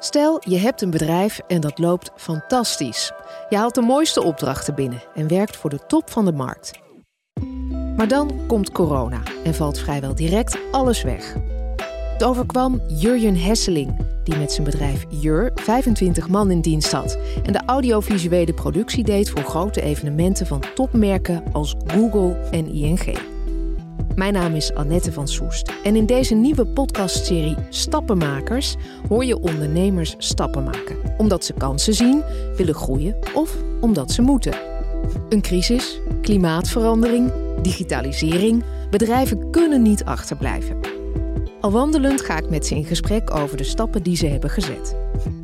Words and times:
Stel, 0.00 0.40
je 0.40 0.56
hebt 0.56 0.82
een 0.82 0.90
bedrijf 0.90 1.40
en 1.46 1.60
dat 1.60 1.78
loopt 1.78 2.10
fantastisch. 2.16 3.12
Je 3.48 3.56
haalt 3.56 3.74
de 3.74 3.80
mooiste 3.80 4.22
opdrachten 4.22 4.74
binnen 4.74 5.02
en 5.14 5.28
werkt 5.28 5.56
voor 5.56 5.70
de 5.70 5.86
top 5.86 6.10
van 6.10 6.24
de 6.24 6.32
markt. 6.32 6.70
Maar 7.96 8.08
dan 8.08 8.46
komt 8.46 8.72
corona 8.72 9.22
en 9.44 9.54
valt 9.54 9.78
vrijwel 9.78 10.14
direct 10.14 10.58
alles 10.70 11.02
weg. 11.02 11.34
Het 12.12 12.24
overkwam 12.24 12.80
Jurjen 12.88 13.36
Hesseling, 13.36 13.96
die 14.24 14.36
met 14.36 14.52
zijn 14.52 14.64
bedrijf 14.64 15.04
Jur 15.08 15.50
25 15.54 16.28
man 16.28 16.50
in 16.50 16.60
dienst 16.60 16.92
had 16.92 17.18
en 17.42 17.52
de 17.52 17.62
audiovisuele 17.66 18.54
productie 18.54 19.04
deed 19.04 19.30
voor 19.30 19.42
grote 19.42 19.82
evenementen 19.82 20.46
van 20.46 20.64
topmerken 20.74 21.42
als 21.52 21.74
Google 21.86 22.36
en 22.50 22.66
ING. 22.74 23.18
Mijn 24.18 24.32
naam 24.32 24.54
is 24.54 24.74
Annette 24.74 25.12
van 25.12 25.28
Soest 25.28 25.72
en 25.84 25.96
in 25.96 26.06
deze 26.06 26.34
nieuwe 26.34 26.66
podcastserie 26.66 27.56
Stappenmakers 27.68 28.76
hoor 29.08 29.24
je 29.24 29.40
ondernemers 29.40 30.14
stappen 30.18 30.64
maken. 30.64 30.96
Omdat 31.16 31.44
ze 31.44 31.52
kansen 31.52 31.94
zien, 31.94 32.22
willen 32.56 32.74
groeien 32.74 33.16
of 33.34 33.56
omdat 33.80 34.12
ze 34.12 34.22
moeten. 34.22 34.58
Een 35.28 35.40
crisis, 35.40 36.00
klimaatverandering, 36.22 37.32
digitalisering, 37.62 38.64
bedrijven 38.90 39.50
kunnen 39.50 39.82
niet 39.82 40.04
achterblijven. 40.04 40.80
Al 41.60 41.70
wandelend 41.70 42.20
ga 42.20 42.38
ik 42.38 42.50
met 42.50 42.66
ze 42.66 42.74
in 42.74 42.84
gesprek 42.84 43.30
over 43.30 43.56
de 43.56 43.64
stappen 43.64 44.02
die 44.02 44.16
ze 44.16 44.26
hebben 44.26 44.50
gezet. 44.50 44.96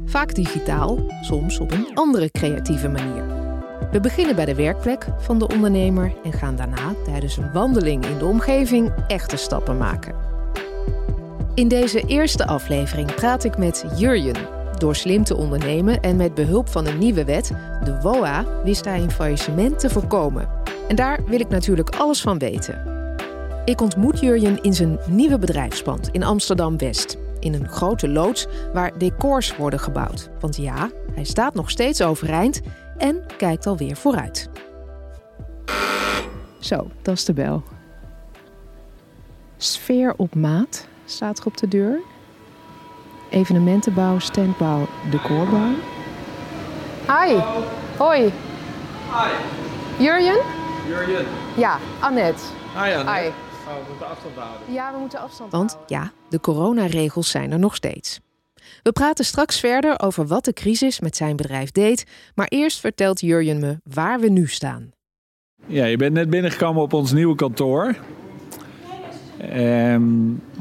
Vaak 0.04 0.34
digitaal, 0.34 0.98
soms 1.20 1.58
op 1.58 1.72
een 1.72 1.86
andere 1.94 2.30
creatieve 2.30 2.88
manier. 2.88 3.43
We 3.94 4.00
beginnen 4.00 4.36
bij 4.36 4.44
de 4.44 4.54
werkplek 4.54 5.06
van 5.18 5.38
de 5.38 5.48
ondernemer 5.48 6.14
en 6.24 6.32
gaan 6.32 6.56
daarna 6.56 6.94
tijdens 7.04 7.36
een 7.36 7.52
wandeling 7.52 8.06
in 8.06 8.18
de 8.18 8.24
omgeving 8.24 8.92
echte 9.06 9.36
stappen 9.36 9.76
maken. 9.76 10.14
In 11.54 11.68
deze 11.68 12.00
eerste 12.06 12.46
aflevering 12.46 13.14
praat 13.14 13.44
ik 13.44 13.58
met 13.58 13.84
Jurjen. 13.96 14.36
Door 14.78 14.96
slim 14.96 15.24
te 15.24 15.36
ondernemen 15.36 16.00
en 16.00 16.16
met 16.16 16.34
behulp 16.34 16.68
van 16.68 16.86
een 16.86 16.98
nieuwe 16.98 17.24
wet, 17.24 17.52
de 17.84 18.00
WOA, 18.00 18.44
wist 18.64 18.84
hij 18.84 19.00
een 19.00 19.10
faillissement 19.10 19.78
te 19.78 19.90
voorkomen. 19.90 20.48
En 20.88 20.96
daar 20.96 21.20
wil 21.26 21.40
ik 21.40 21.48
natuurlijk 21.48 21.94
alles 21.94 22.20
van 22.20 22.38
weten. 22.38 22.82
Ik 23.64 23.80
ontmoet 23.80 24.20
Jurjen 24.20 24.62
in 24.62 24.74
zijn 24.74 24.98
nieuwe 25.06 25.38
bedrijfspand 25.38 26.08
in 26.08 26.22
Amsterdam-West. 26.22 27.16
In 27.38 27.54
een 27.54 27.68
grote 27.68 28.08
loods 28.08 28.46
waar 28.72 28.98
decors 28.98 29.56
worden 29.56 29.80
gebouwd. 29.80 30.30
Want 30.40 30.56
ja, 30.56 30.90
hij 31.14 31.24
staat 31.24 31.54
nog 31.54 31.70
steeds 31.70 32.02
overeind 32.02 32.60
en 32.98 33.26
kijkt 33.36 33.66
alweer 33.66 33.96
vooruit. 33.96 34.48
Zo, 36.58 36.90
dat 37.02 37.14
is 37.14 37.24
de 37.24 37.32
bel. 37.32 37.62
Sfeer 39.56 40.14
op 40.16 40.34
maat 40.34 40.86
staat 41.04 41.38
er 41.38 41.46
op 41.46 41.56
de 41.56 41.68
deur. 41.68 42.00
Evenementenbouw, 43.30 44.18
standbouw, 44.18 44.86
decorbouw. 45.10 45.72
Hi. 47.06 47.38
Hoi. 47.96 48.20
Hi. 48.22 49.30
Jurjen? 50.04 50.40
Jurjen. 50.88 51.26
Ja, 51.56 51.78
Annette. 52.00 52.42
Hi 52.74 52.94
Anne. 52.94 53.12
Hi. 53.12 53.28
Oh, 53.28 53.74
we 53.74 53.88
moeten 53.88 54.08
afstand 54.08 54.34
houden. 54.34 54.72
Ja, 54.72 54.92
we 54.92 54.98
moeten 54.98 55.18
afstand 55.18 55.52
Want 55.52 55.78
ja, 55.86 56.12
de 56.28 56.40
coronaregels 56.40 57.30
zijn 57.30 57.52
er 57.52 57.58
nog 57.58 57.74
steeds. 57.74 58.20
We 58.84 58.92
praten 58.92 59.24
straks 59.24 59.60
verder 59.60 60.00
over 60.00 60.26
wat 60.26 60.44
de 60.44 60.52
crisis 60.52 61.00
met 61.00 61.16
zijn 61.16 61.36
bedrijf 61.36 61.70
deed. 61.70 62.06
Maar 62.34 62.46
eerst 62.48 62.80
vertelt 62.80 63.20
Jurjen 63.20 63.60
me 63.60 63.80
waar 63.84 64.20
we 64.20 64.28
nu 64.28 64.46
staan. 64.46 64.90
Ja, 65.66 65.84
je 65.84 65.96
bent 65.96 66.12
net 66.12 66.30
binnengekomen 66.30 66.82
op 66.82 66.92
ons 66.92 67.12
nieuwe 67.12 67.34
kantoor. 67.34 67.94
Ehm, 69.38 70.02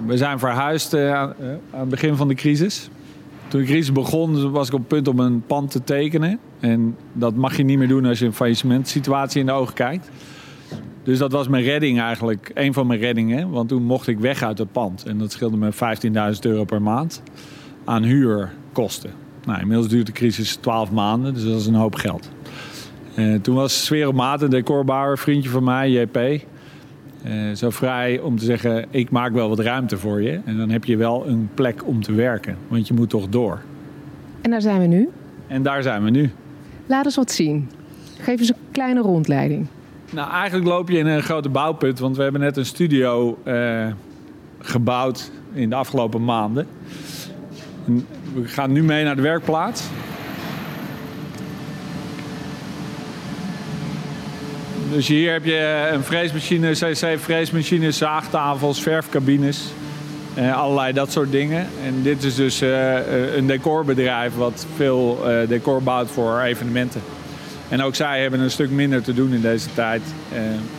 we 0.05 0.17
zijn 0.17 0.39
verhuisd 0.39 0.93
eh, 0.93 1.13
aan, 1.13 1.33
eh, 1.39 1.47
aan 1.49 1.79
het 1.79 1.89
begin 1.89 2.15
van 2.15 2.27
de 2.27 2.33
crisis. 2.33 2.89
Toen 3.47 3.59
de 3.59 3.67
crisis 3.67 3.91
begon, 3.91 4.51
was 4.51 4.67
ik 4.67 4.73
op 4.73 4.79
het 4.79 4.87
punt 4.87 5.07
om 5.07 5.19
een 5.19 5.45
pand 5.45 5.71
te 5.71 5.83
tekenen. 5.83 6.39
En 6.59 6.97
dat 7.13 7.35
mag 7.35 7.57
je 7.57 7.63
niet 7.63 7.77
meer 7.77 7.87
doen 7.87 8.05
als 8.05 8.19
je 8.19 8.25
een 8.25 8.33
faillissementsituatie 8.33 9.39
in 9.39 9.45
de 9.45 9.51
ogen 9.51 9.73
kijkt. 9.73 10.09
Dus 11.03 11.17
dat 11.17 11.31
was 11.31 11.47
mijn 11.47 11.63
redding 11.63 11.99
eigenlijk, 11.99 12.51
een 12.53 12.73
van 12.73 12.87
mijn 12.87 12.99
reddingen. 12.99 13.49
Want 13.49 13.69
toen 13.69 13.83
mocht 13.83 14.07
ik 14.07 14.19
weg 14.19 14.43
uit 14.43 14.57
het 14.57 14.71
pand. 14.71 15.05
En 15.05 15.17
dat 15.17 15.31
scheelde 15.31 15.57
me 15.57 15.71
15.000 16.33 16.39
euro 16.41 16.63
per 16.63 16.81
maand 16.81 17.21
aan 17.83 18.03
huurkosten. 18.03 19.11
Nou, 19.45 19.59
inmiddels 19.59 19.87
duurt 19.87 20.05
de 20.05 20.11
crisis 20.11 20.55
12 20.55 20.91
maanden, 20.91 21.33
dus 21.33 21.43
dat 21.43 21.59
is 21.59 21.67
een 21.67 21.73
hoop 21.73 21.95
geld. 21.95 22.29
Uh, 23.15 23.35
toen 23.41 23.55
was 23.55 23.85
Sfeer 23.85 24.07
op 24.07 24.13
Maat, 24.13 24.41
een 24.41 24.49
decorbouwer, 24.49 25.17
vriendje 25.17 25.49
van 25.49 25.63
mij, 25.63 25.91
JP... 25.91 26.17
Uh, 27.27 27.55
zo 27.55 27.69
vrij 27.69 28.19
om 28.19 28.37
te 28.37 28.45
zeggen, 28.45 28.85
ik 28.89 29.09
maak 29.09 29.33
wel 29.33 29.49
wat 29.49 29.59
ruimte 29.59 29.97
voor 29.97 30.21
je. 30.21 30.39
En 30.45 30.57
dan 30.57 30.69
heb 30.69 30.85
je 30.85 30.97
wel 30.97 31.27
een 31.27 31.49
plek 31.53 31.87
om 31.87 32.01
te 32.01 32.13
werken, 32.13 32.57
want 32.67 32.87
je 32.87 32.93
moet 32.93 33.09
toch 33.09 33.29
door. 33.29 33.61
En 34.41 34.51
daar 34.51 34.61
zijn 34.61 34.79
we 34.79 34.85
nu? 34.85 35.09
En 35.47 35.63
daar 35.63 35.83
zijn 35.83 36.03
we 36.03 36.09
nu. 36.09 36.31
Laat 36.85 37.05
eens 37.05 37.15
wat 37.15 37.31
zien. 37.31 37.69
Geef 38.19 38.39
eens 38.39 38.49
een 38.49 38.55
kleine 38.71 39.01
rondleiding. 39.01 39.67
Nou, 40.11 40.31
eigenlijk 40.31 40.67
loop 40.67 40.89
je 40.89 40.97
in 40.97 41.05
een 41.05 41.21
grote 41.21 41.49
bouwput, 41.49 41.99
want 41.99 42.17
we 42.17 42.23
hebben 42.23 42.41
net 42.41 42.57
een 42.57 42.65
studio 42.65 43.37
uh, 43.45 43.87
gebouwd 44.59 45.31
in 45.53 45.69
de 45.69 45.75
afgelopen 45.75 46.23
maanden. 46.23 46.67
En 47.87 48.07
we 48.33 48.47
gaan 48.47 48.71
nu 48.71 48.83
mee 48.83 49.03
naar 49.03 49.15
de 49.15 49.21
werkplaats. 49.21 49.83
Dus 54.91 55.07
hier 55.07 55.31
heb 55.31 55.45
je 55.45 55.89
een 55.91 56.03
freesmachine, 56.03 56.71
CC-freesmachine, 56.71 57.91
zaagtafels, 57.91 58.81
verfcabines. 58.81 59.63
Uh, 60.37 60.57
allerlei 60.57 60.93
dat 60.93 61.11
soort 61.11 61.31
dingen. 61.31 61.67
En 61.85 62.01
dit 62.01 62.23
is 62.23 62.35
dus 62.35 62.61
uh, 62.61 63.35
een 63.35 63.47
decorbedrijf 63.47 64.35
wat 64.35 64.65
veel 64.75 65.19
uh, 65.25 65.47
decor 65.47 65.83
bouwt 65.83 66.09
voor 66.09 66.41
evenementen. 66.41 67.01
En 67.69 67.81
ook 67.81 67.95
zij 67.95 68.21
hebben 68.21 68.39
een 68.39 68.51
stuk 68.51 68.69
minder 68.69 69.01
te 69.01 69.13
doen 69.13 69.33
in 69.33 69.41
deze 69.41 69.67
tijd. 69.73 70.01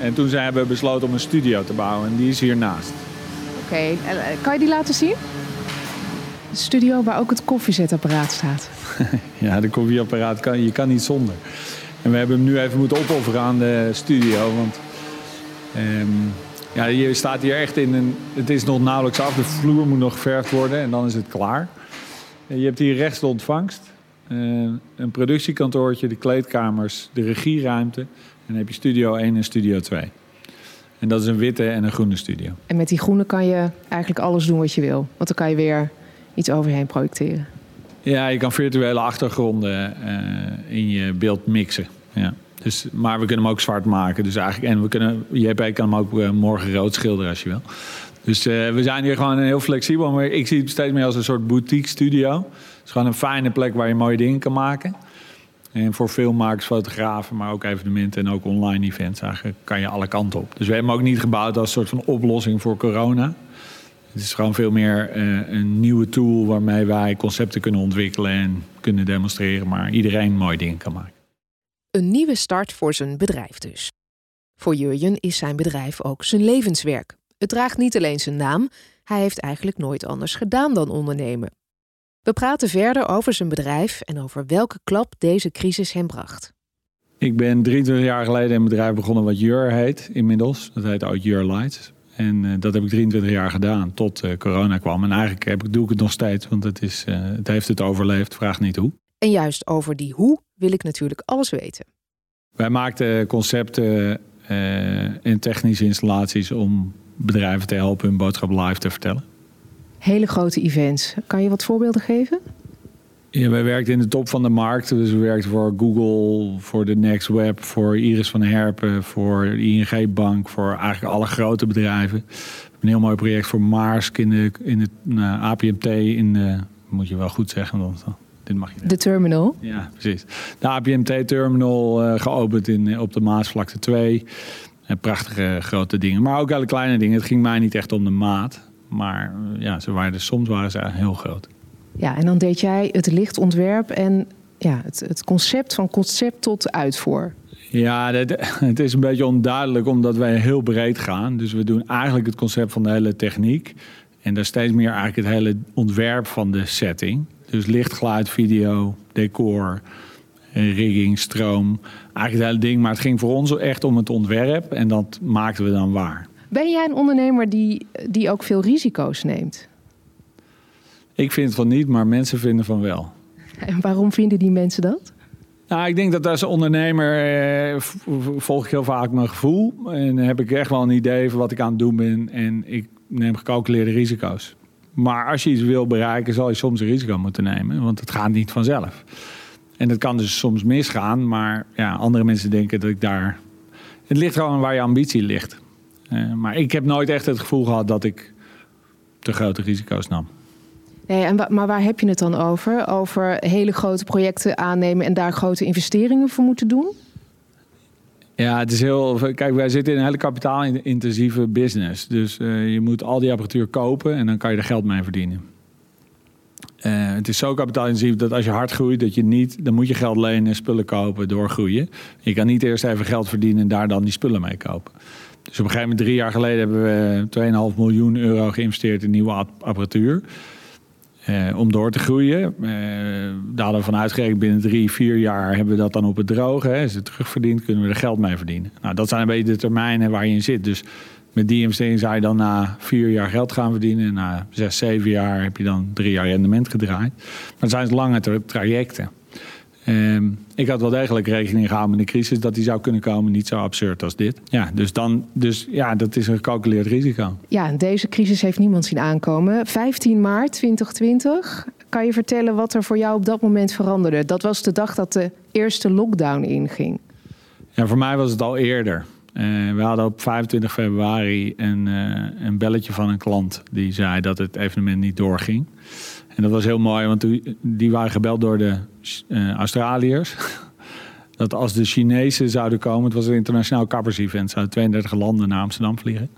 en 0.00 0.14
toen 0.14 0.28
zijn 0.28 0.52
we 0.52 0.64
besloten 0.64 1.08
om 1.08 1.14
een 1.14 1.20
studio 1.20 1.64
te 1.64 1.72
bouwen 1.72 2.08
en 2.08 2.16
die 2.16 2.28
is 2.28 2.40
hiernaast. 2.40 2.92
Oké, 3.64 3.96
kan 4.40 4.52
je 4.52 4.58
die 4.58 4.68
laten 4.68 4.94
zien? 4.94 5.14
Studio 6.56 7.02
waar 7.02 7.18
ook 7.18 7.30
het 7.30 7.44
koffiezetapparaat 7.44 8.32
staat. 8.32 8.70
ja, 9.38 9.60
de 9.60 9.68
koffieapparaat 9.68 10.40
kan 10.40 10.62
je 10.62 10.72
kan 10.72 10.88
niet 10.88 11.02
zonder. 11.02 11.34
En 12.02 12.10
we 12.10 12.16
hebben 12.16 12.36
hem 12.36 12.44
nu 12.44 12.58
even 12.58 12.78
moeten 12.78 12.98
opofferen 12.98 13.40
aan 13.40 13.58
de 13.58 13.90
studio. 13.92 14.54
Want 14.56 14.78
um, 15.76 16.32
ja, 16.74 16.84
je 16.84 17.14
staat 17.14 17.42
hier 17.42 17.56
echt 17.56 17.76
in 17.76 17.94
een. 17.94 18.16
Het 18.34 18.50
is 18.50 18.64
nog 18.64 18.82
nauwelijks 18.82 19.20
af. 19.20 19.34
De 19.34 19.44
vloer 19.44 19.86
moet 19.86 19.98
nog 19.98 20.12
geverfd 20.12 20.50
worden 20.50 20.78
en 20.78 20.90
dan 20.90 21.06
is 21.06 21.14
het 21.14 21.28
klaar. 21.28 21.68
En 22.46 22.58
je 22.58 22.64
hebt 22.64 22.78
hier 22.78 22.94
rechts 22.94 23.20
de 23.20 23.26
ontvangst. 23.26 23.92
Uh, 24.28 24.70
een 24.96 25.10
productiekantoortje, 25.10 26.08
de 26.08 26.16
kleedkamers, 26.16 27.10
de 27.12 27.22
regieruimte. 27.22 28.00
En 28.00 28.06
dan 28.46 28.56
heb 28.56 28.68
je 28.68 28.74
studio 28.74 29.14
1 29.14 29.36
en 29.36 29.44
studio 29.44 29.80
2. 29.80 30.10
En 30.98 31.08
dat 31.08 31.20
is 31.20 31.26
een 31.26 31.36
witte 31.36 31.68
en 31.68 31.84
een 31.84 31.92
groene 31.92 32.16
studio. 32.16 32.50
En 32.66 32.76
met 32.76 32.88
die 32.88 32.98
groene 32.98 33.24
kan 33.24 33.46
je 33.46 33.70
eigenlijk 33.88 34.20
alles 34.20 34.46
doen 34.46 34.58
wat 34.58 34.72
je 34.72 34.80
wil. 34.80 35.06
Want 35.16 35.28
dan 35.28 35.36
kan 35.36 35.50
je 35.50 35.56
weer 35.56 35.90
iets 36.34 36.50
overheen 36.50 36.86
projecteren. 36.86 37.46
Ja, 38.02 38.28
je 38.28 38.38
kan 38.38 38.52
virtuele 38.52 39.00
achtergronden 39.00 39.96
uh, 40.04 40.76
in 40.76 40.88
je 40.88 41.12
beeld 41.12 41.46
mixen. 41.46 41.86
Ja. 42.12 42.34
Dus, 42.62 42.86
maar 42.92 43.20
we 43.20 43.26
kunnen 43.26 43.44
hem 43.44 43.54
ook 43.54 43.60
zwart 43.60 43.84
maken. 43.84 44.24
Dus 44.24 44.36
eigenlijk, 44.36 44.74
en 44.74 44.82
we 44.82 44.88
kunnen, 44.88 45.26
JP 45.30 45.74
kan 45.74 45.90
hem 45.90 45.94
ook 45.94 46.12
uh, 46.12 46.30
morgen 46.30 46.74
rood 46.74 46.94
schilderen 46.94 47.30
als 47.30 47.42
je 47.42 47.48
wil. 47.48 47.60
Dus 48.24 48.46
uh, 48.46 48.70
we 48.70 48.82
zijn 48.82 49.04
hier 49.04 49.16
gewoon 49.16 49.38
heel 49.38 49.60
flexibel. 49.60 50.12
Maar 50.12 50.24
ik 50.24 50.46
zie 50.46 50.60
het 50.60 50.70
steeds 50.70 50.92
meer 50.92 51.04
als 51.04 51.14
een 51.14 51.24
soort 51.24 51.46
boutique 51.46 51.88
studio. 51.88 52.36
Het 52.36 52.82
is 52.84 52.90
gewoon 52.90 53.06
een 53.06 53.14
fijne 53.14 53.50
plek 53.50 53.74
waar 53.74 53.88
je 53.88 53.94
mooie 53.94 54.16
dingen 54.16 54.38
kan 54.38 54.52
maken. 54.52 54.94
En 55.72 55.92
voor 55.92 56.08
filmmakers, 56.08 56.66
fotografen, 56.66 57.36
maar 57.36 57.52
ook 57.52 57.64
evenementen 57.64 58.26
en 58.26 58.32
ook 58.32 58.44
online 58.44 58.86
events 58.86 59.20
eigenlijk 59.20 59.56
kan 59.64 59.80
je 59.80 59.88
alle 59.88 60.06
kanten 60.06 60.40
op. 60.40 60.52
Dus 60.56 60.66
we 60.66 60.72
hebben 60.72 60.90
hem 60.90 61.00
ook 61.00 61.06
niet 61.06 61.20
gebouwd 61.20 61.56
als 61.56 61.66
een 61.66 61.72
soort 61.72 61.88
van 61.88 62.14
oplossing 62.14 62.62
voor 62.62 62.76
corona. 62.76 63.34
Het 64.14 64.22
is 64.22 64.34
gewoon 64.34 64.54
veel 64.54 64.70
meer 64.70 65.16
uh, 65.16 65.52
een 65.52 65.80
nieuwe 65.80 66.08
tool 66.08 66.46
waarmee 66.46 66.84
wij 66.84 67.16
concepten 67.16 67.60
kunnen 67.60 67.80
ontwikkelen 67.80 68.30
en 68.30 68.64
kunnen 68.80 69.04
demonstreren, 69.04 69.68
maar 69.68 69.90
iedereen 69.90 70.36
mooie 70.36 70.56
dingen 70.56 70.76
kan 70.76 70.92
maken. 70.92 71.12
Een 71.90 72.10
nieuwe 72.10 72.34
start 72.34 72.72
voor 72.72 72.94
zijn 72.94 73.16
bedrijf 73.16 73.58
dus. 73.58 73.92
Voor 74.56 74.74
Jurjen 74.74 75.20
is 75.20 75.36
zijn 75.36 75.56
bedrijf 75.56 76.02
ook 76.02 76.24
zijn 76.24 76.44
levenswerk. 76.44 77.16
Het 77.38 77.48
draagt 77.48 77.76
niet 77.78 77.96
alleen 77.96 78.20
zijn 78.20 78.36
naam, 78.36 78.68
hij 79.04 79.20
heeft 79.20 79.38
eigenlijk 79.38 79.78
nooit 79.78 80.06
anders 80.06 80.34
gedaan 80.34 80.74
dan 80.74 80.88
ondernemen. 80.88 81.50
We 82.22 82.32
praten 82.32 82.68
verder 82.68 83.08
over 83.08 83.32
zijn 83.32 83.48
bedrijf 83.48 84.00
en 84.00 84.18
over 84.18 84.46
welke 84.46 84.78
klap 84.84 85.14
deze 85.18 85.50
crisis 85.50 85.92
hem 85.92 86.06
bracht. 86.06 86.52
Ik 87.18 87.36
ben 87.36 87.62
23 87.62 88.04
jaar 88.04 88.24
geleden 88.24 88.56
een 88.56 88.64
bedrijf 88.64 88.94
begonnen 88.94 89.24
wat 89.24 89.40
Jur 89.40 89.72
heet 89.72 90.10
inmiddels. 90.12 90.70
Dat 90.74 90.84
heet 90.84 91.04
ook 91.04 91.16
Jur 91.16 91.44
Lights. 91.44 91.93
En 92.16 92.44
uh, 92.44 92.54
dat 92.58 92.74
heb 92.74 92.82
ik 92.82 92.88
23 92.88 93.30
jaar 93.30 93.50
gedaan 93.50 93.94
tot 93.94 94.24
uh, 94.24 94.36
corona 94.36 94.78
kwam. 94.78 95.04
En 95.04 95.12
eigenlijk 95.12 95.44
heb, 95.44 95.62
doe 95.70 95.82
ik 95.82 95.88
het 95.88 96.00
nog 96.00 96.12
steeds, 96.12 96.48
want 96.48 96.64
het, 96.64 96.82
is, 96.82 97.04
uh, 97.08 97.24
het 97.24 97.48
heeft 97.48 97.68
het 97.68 97.80
overleefd. 97.80 98.34
Vraag 98.34 98.60
niet 98.60 98.76
hoe. 98.76 98.92
En 99.18 99.30
juist 99.30 99.66
over 99.66 99.96
die 99.96 100.12
hoe 100.12 100.40
wil 100.54 100.72
ik 100.72 100.82
natuurlijk 100.82 101.22
alles 101.24 101.50
weten. 101.50 101.84
Wij 102.56 102.70
maakten 102.70 103.26
concepten 103.26 104.20
en 105.22 105.38
technische 105.40 105.84
installaties 105.84 106.50
om 106.50 106.92
bedrijven 107.16 107.66
te 107.66 107.74
helpen 107.74 108.08
hun 108.08 108.16
boodschap 108.16 108.50
live 108.50 108.78
te 108.78 108.90
vertellen. 108.90 109.24
Hele 109.98 110.26
grote 110.26 110.60
events. 110.60 111.14
Kan 111.26 111.42
je 111.42 111.48
wat 111.48 111.64
voorbeelden 111.64 112.00
geven? 112.00 112.40
Ja, 113.34 113.48
wij 113.48 113.64
werkten 113.64 113.92
in 113.92 113.98
de 113.98 114.08
top 114.08 114.28
van 114.28 114.42
de 114.42 114.48
markt. 114.48 114.88
Dus 114.88 115.10
we 115.10 115.18
werkten 115.18 115.50
voor 115.50 115.74
Google, 115.76 116.54
voor 116.58 116.84
de 116.84 116.96
Next 116.96 117.28
Web, 117.28 117.62
voor 117.64 117.98
Iris 117.98 118.30
van 118.30 118.42
Herpen, 118.42 119.02
voor 119.02 119.44
de 119.44 119.62
ING 119.62 120.14
Bank, 120.14 120.48
voor 120.48 120.76
eigenlijk 120.78 121.14
alle 121.14 121.26
grote 121.26 121.66
bedrijven. 121.66 122.24
Een 122.80 122.88
heel 122.88 123.00
mooi 123.00 123.16
project 123.16 123.46
voor 123.46 123.60
Maersk 123.60 124.18
in 124.18 124.30
de, 124.30 124.52
in 124.62 124.88
nou, 125.02 125.40
APMT 125.40 125.86
in 125.86 126.32
de, 126.32 126.58
moet 126.88 127.08
je 127.08 127.16
wel 127.16 127.28
goed 127.28 127.50
zeggen, 127.50 127.78
want 127.78 128.04
dit 128.42 128.56
mag 128.56 128.72
je 128.74 128.86
De 128.86 128.96
terminal? 128.96 129.56
Ja, 129.60 129.90
precies. 129.92 130.24
De 130.58 130.68
APMT-terminal 130.68 132.04
uh, 132.04 132.20
geopend 132.20 132.68
in, 132.68 133.00
op 133.00 133.12
de 133.12 133.20
Maasvlakte 133.20 133.78
2. 133.78 134.24
En 134.86 134.98
prachtige 134.98 135.58
grote 135.60 135.98
dingen, 135.98 136.22
maar 136.22 136.40
ook 136.40 136.50
hele 136.50 136.66
kleine 136.66 136.98
dingen. 136.98 137.16
Het 137.16 137.26
ging 137.26 137.42
mij 137.42 137.58
niet 137.58 137.74
echt 137.74 137.92
om 137.92 138.04
de 138.04 138.10
maat, 138.10 138.70
maar 138.88 139.34
ja, 139.58 139.80
ze 139.80 139.92
waren, 139.92 140.20
soms 140.20 140.48
waren 140.48 140.70
ze 140.70 140.80
heel 140.82 141.14
groot. 141.14 141.48
Ja, 141.96 142.16
en 142.16 142.26
dan 142.26 142.38
deed 142.38 142.60
jij 142.60 142.88
het 142.92 143.12
lichtontwerp 143.12 143.90
en 143.90 144.26
ja, 144.58 144.80
het, 144.84 145.04
het 145.06 145.24
concept 145.24 145.74
van 145.74 145.88
concept 145.88 146.42
tot 146.42 146.72
uitvoer. 146.72 147.34
Ja, 147.70 148.12
het 148.58 148.80
is 148.80 148.92
een 148.92 149.00
beetje 149.00 149.26
onduidelijk 149.26 149.86
omdat 149.86 150.16
wij 150.16 150.36
heel 150.36 150.60
breed 150.60 150.98
gaan. 150.98 151.36
Dus 151.36 151.52
we 151.52 151.64
doen 151.64 151.86
eigenlijk 151.86 152.26
het 152.26 152.34
concept 152.34 152.72
van 152.72 152.82
de 152.82 152.90
hele 152.90 153.16
techniek. 153.16 153.74
En 154.22 154.34
daar 154.34 154.44
steeds 154.44 154.72
meer 154.72 154.90
eigenlijk 154.90 155.16
het 155.16 155.26
hele 155.26 155.56
ontwerp 155.74 156.26
van 156.26 156.50
de 156.50 156.66
setting. 156.66 157.24
Dus 157.50 157.66
licht, 157.66 157.92
geluid, 157.92 158.28
video, 158.28 158.94
decor, 159.12 159.80
rigging, 160.52 161.18
stroom. 161.18 161.80
Eigenlijk 162.12 162.32
het 162.32 162.42
hele 162.42 162.58
ding. 162.58 162.82
Maar 162.82 162.90
het 162.90 163.00
ging 163.00 163.20
voor 163.20 163.34
ons 163.34 163.56
echt 163.56 163.84
om 163.84 163.96
het 163.96 164.10
ontwerp. 164.10 164.72
En 164.72 164.88
dat 164.88 165.18
maakten 165.22 165.64
we 165.64 165.70
dan 165.70 165.92
waar. 165.92 166.26
Ben 166.48 166.70
jij 166.70 166.84
een 166.84 166.94
ondernemer 166.94 167.48
die, 167.48 167.86
die 168.10 168.30
ook 168.30 168.42
veel 168.42 168.62
risico's 168.62 169.22
neemt? 169.22 169.68
Ik 171.14 171.32
vind 171.32 171.54
van 171.54 171.68
niet, 171.68 171.88
maar 171.88 172.06
mensen 172.06 172.38
vinden 172.38 172.64
van 172.64 172.80
wel. 172.80 173.12
En 173.58 173.80
waarom 173.80 174.12
vinden 174.12 174.38
die 174.38 174.50
mensen 174.50 174.82
dat? 174.82 175.12
Nou, 175.68 175.88
ik 175.88 175.96
denk 175.96 176.12
dat 176.12 176.26
als 176.26 176.42
ondernemer 176.42 177.24
eh, 177.72 177.80
volg 178.36 178.64
ik 178.64 178.70
heel 178.70 178.84
vaak 178.84 179.10
mijn 179.10 179.28
gevoel. 179.28 179.74
En 179.86 180.16
heb 180.16 180.40
ik 180.40 180.50
echt 180.50 180.70
wel 180.70 180.82
een 180.82 180.90
idee 180.90 181.30
van 181.30 181.38
wat 181.38 181.52
ik 181.52 181.60
aan 181.60 181.68
het 181.68 181.78
doen 181.78 181.96
ben. 181.96 182.28
En 182.28 182.62
ik 182.66 182.88
neem 183.06 183.36
gecalculeerde 183.36 183.90
risico's. 183.90 184.56
Maar 184.92 185.30
als 185.30 185.44
je 185.44 185.50
iets 185.50 185.62
wil 185.62 185.86
bereiken, 185.86 186.34
zal 186.34 186.48
je 186.48 186.54
soms 186.54 186.80
een 186.80 186.86
risico 186.86 187.18
moeten 187.18 187.44
nemen. 187.44 187.82
Want 187.82 188.00
het 188.00 188.10
gaat 188.10 188.30
niet 188.30 188.50
vanzelf. 188.50 189.04
En 189.76 189.88
dat 189.88 189.98
kan 189.98 190.16
dus 190.16 190.38
soms 190.38 190.64
misgaan. 190.64 191.28
Maar 191.28 191.66
ja, 191.76 191.92
andere 191.92 192.24
mensen 192.24 192.50
denken 192.50 192.80
dat 192.80 192.90
ik 192.90 193.00
daar... 193.00 193.38
Het 194.06 194.16
ligt 194.16 194.34
gewoon 194.34 194.60
waar 194.60 194.74
je 194.74 194.80
ambitie 194.80 195.22
ligt. 195.22 195.62
Uh, 196.12 196.32
maar 196.32 196.56
ik 196.56 196.72
heb 196.72 196.84
nooit 196.84 197.08
echt 197.08 197.26
het 197.26 197.38
gevoel 197.38 197.64
gehad 197.64 197.88
dat 197.88 198.04
ik 198.04 198.32
te 199.18 199.32
grote 199.32 199.62
risico's 199.62 200.08
nam. 200.08 200.26
Nee, 201.06 201.24
en 201.24 201.46
maar 201.48 201.66
waar 201.66 201.82
heb 201.82 202.00
je 202.00 202.08
het 202.08 202.18
dan 202.18 202.34
over? 202.34 202.88
Over 202.88 203.36
hele 203.40 203.72
grote 203.72 204.04
projecten 204.04 204.58
aannemen 204.58 205.06
en 205.06 205.14
daar 205.14 205.32
grote 205.32 205.64
investeringen 205.64 206.28
voor 206.28 206.44
moeten 206.44 206.68
doen? 206.68 206.92
Ja, 208.36 208.58
het 208.58 208.72
is 208.72 208.80
heel. 208.80 209.18
Kijk, 209.34 209.54
wij 209.54 209.68
zitten 209.68 209.92
in 209.92 209.98
een 209.98 210.04
hele 210.04 210.16
kapitaalintensieve 210.16 211.46
business. 211.46 212.08
Dus 212.08 212.38
uh, 212.38 212.72
je 212.72 212.80
moet 212.80 213.02
al 213.02 213.20
die 213.20 213.30
apparatuur 213.30 213.66
kopen 213.66 214.14
en 214.14 214.26
dan 214.26 214.36
kan 214.36 214.50
je 214.50 214.56
er 214.56 214.64
geld 214.64 214.84
mee 214.84 215.02
verdienen. 215.02 215.40
Uh, 216.86 216.92
het 217.14 217.28
is 217.28 217.38
zo 217.38 217.54
kapitaalintensief 217.54 218.16
dat 218.16 218.32
als 218.32 218.44
je 218.44 218.50
hard 218.50 218.70
groeit, 218.70 219.00
dat 219.00 219.14
je 219.14 219.24
niet, 219.24 219.64
dan 219.64 219.74
moet 219.74 219.88
je 219.88 219.94
geld 219.94 220.16
lenen, 220.16 220.54
spullen 220.54 220.84
kopen, 220.84 221.28
doorgroeien. 221.28 221.88
Je 222.20 222.32
kan 222.32 222.46
niet 222.46 222.62
eerst 222.62 222.84
even 222.84 223.04
geld 223.04 223.28
verdienen 223.28 223.62
en 223.62 223.68
daar 223.68 223.88
dan 223.88 224.02
die 224.02 224.12
spullen 224.12 224.40
mee 224.40 224.56
kopen. 224.56 224.92
Dus 225.42 225.60
op 225.60 225.64
een 225.64 225.70
gegeven 225.70 225.88
moment, 225.88 225.98
drie 225.98 226.14
jaar 226.14 226.30
geleden, 226.30 226.58
hebben 226.58 226.82
we 226.82 227.70
2,5 227.72 227.76
miljoen 227.76 228.16
euro 228.16 228.50
geïnvesteerd 228.50 229.02
in 229.02 229.10
nieuwe 229.10 229.32
apparatuur. 229.60 230.22
Uh, 231.30 231.58
om 231.58 231.72
door 231.72 231.90
te 231.90 231.98
groeien. 231.98 232.54
Uh, 232.60 232.68
daar 233.54 233.64
hadden 233.64 233.78
we 233.78 233.90
van 233.90 233.96
uitgerekend 233.96 234.38
binnen 234.38 234.60
drie, 234.60 234.90
vier 234.90 235.16
jaar 235.16 235.56
hebben 235.56 235.74
we 235.74 235.80
dat 235.80 235.92
dan 235.92 236.04
op 236.04 236.16
het 236.16 236.26
droge. 236.26 236.68
Hè. 236.68 236.82
Is 236.82 236.94
het 236.94 237.04
terugverdiend, 237.04 237.64
kunnen 237.64 237.82
we 237.82 237.88
er 237.88 237.94
geld 237.96 238.18
mee 238.18 238.36
verdienen. 238.36 238.72
Nou, 238.82 238.94
dat 238.94 239.08
zijn 239.08 239.20
een 239.20 239.26
beetje 239.26 239.44
de 239.44 239.56
termijnen 239.56 240.10
waar 240.10 240.26
je 240.26 240.32
in 240.32 240.42
zit. 240.42 240.64
Dus 240.64 240.82
met 241.32 241.48
die 241.48 241.72
zou 241.98 242.14
je 242.14 242.20
dan 242.20 242.36
na 242.36 242.76
vier 242.78 243.08
jaar 243.08 243.28
geld 243.28 243.52
gaan 243.52 243.70
verdienen. 243.70 244.06
En 244.06 244.14
na 244.14 244.46
zes, 244.50 244.76
zeven 244.76 245.10
jaar 245.10 245.42
heb 245.42 245.56
je 245.56 245.64
dan 245.64 245.90
drie 245.94 246.12
jaar 246.12 246.26
rendement 246.26 246.68
gedraaid. 246.68 247.12
Maar 247.16 247.54
het 247.58 247.70
zijn 247.70 247.88
lange 247.88 248.20
trajecten. 248.46 249.10
Ehm, 249.84 250.28
ik 250.54 250.68
had 250.68 250.80
wel 250.80 250.90
degelijk 250.90 251.26
rekening 251.26 251.66
gehouden 251.66 251.96
met 251.96 252.06
de 252.06 252.12
crisis 252.12 252.40
dat 252.40 252.54
die 252.54 252.64
zou 252.64 252.80
kunnen 252.80 253.00
komen. 253.00 253.32
Niet 253.32 253.46
zo 253.48 253.56
absurd 253.56 254.02
als 254.02 254.16
dit. 254.16 254.40
Ja, 254.44 254.70
dus, 254.74 254.92
dan, 254.92 255.24
dus 255.32 255.66
ja, 255.70 255.94
dat 255.94 256.16
is 256.16 256.26
een 256.26 256.34
gecalculeerd 256.34 256.86
risico. 256.86 257.36
Ja, 257.48 257.72
deze 257.72 258.08
crisis 258.08 258.40
heeft 258.40 258.58
niemand 258.58 258.84
zien 258.84 258.98
aankomen. 258.98 259.66
15 259.66 260.20
maart 260.20 260.52
2020. 260.52 261.66
Kan 261.88 262.06
je 262.06 262.12
vertellen 262.12 262.54
wat 262.54 262.74
er 262.74 262.84
voor 262.84 262.98
jou 262.98 263.16
op 263.16 263.24
dat 263.24 263.40
moment 263.40 263.72
veranderde? 263.72 264.24
Dat 264.24 264.42
was 264.42 264.62
de 264.62 264.72
dag 264.72 264.94
dat 264.94 265.12
de 265.12 265.30
eerste 265.52 265.90
lockdown 265.90 266.42
inging. 266.42 266.98
Ja, 267.70 267.86
voor 267.86 267.98
mij 267.98 268.16
was 268.16 268.30
het 268.30 268.42
al 268.42 268.56
eerder. 268.56 269.04
Uh, 269.34 269.74
we 269.74 269.82
hadden 269.82 270.04
op 270.04 270.20
25 270.20 270.72
februari 270.72 271.54
een, 271.56 271.86
uh, 271.86 272.46
een 272.46 272.58
belletje 272.58 272.92
van 272.92 273.08
een 273.08 273.18
klant 273.18 273.62
die 273.72 273.92
zei 273.92 274.20
dat 274.20 274.38
het 274.38 274.56
evenement 274.56 274.98
niet 274.98 275.16
doorging. 275.16 275.66
En 276.36 276.42
dat 276.42 276.52
was 276.52 276.64
heel 276.64 276.78
mooi, 276.78 277.06
want 277.06 277.26
die 277.60 277.90
waren 277.90 278.10
gebeld 278.10 278.40
door 278.40 278.58
de 278.58 278.76
uh, 279.28 279.50
Australiërs. 279.50 280.36
dat 281.36 281.54
als 281.54 281.72
de 281.72 281.84
Chinezen 281.84 282.50
zouden 282.50 282.78
komen, 282.78 283.04
het 283.04 283.12
was 283.12 283.26
een 283.26 283.34
internationaal 283.34 283.86
kappers-event, 283.86 284.50
zouden 284.50 284.72
32 284.72 285.12
landen 285.12 285.48
naar 285.48 285.62
Amsterdam 285.62 285.98
vliegen. 285.98 286.30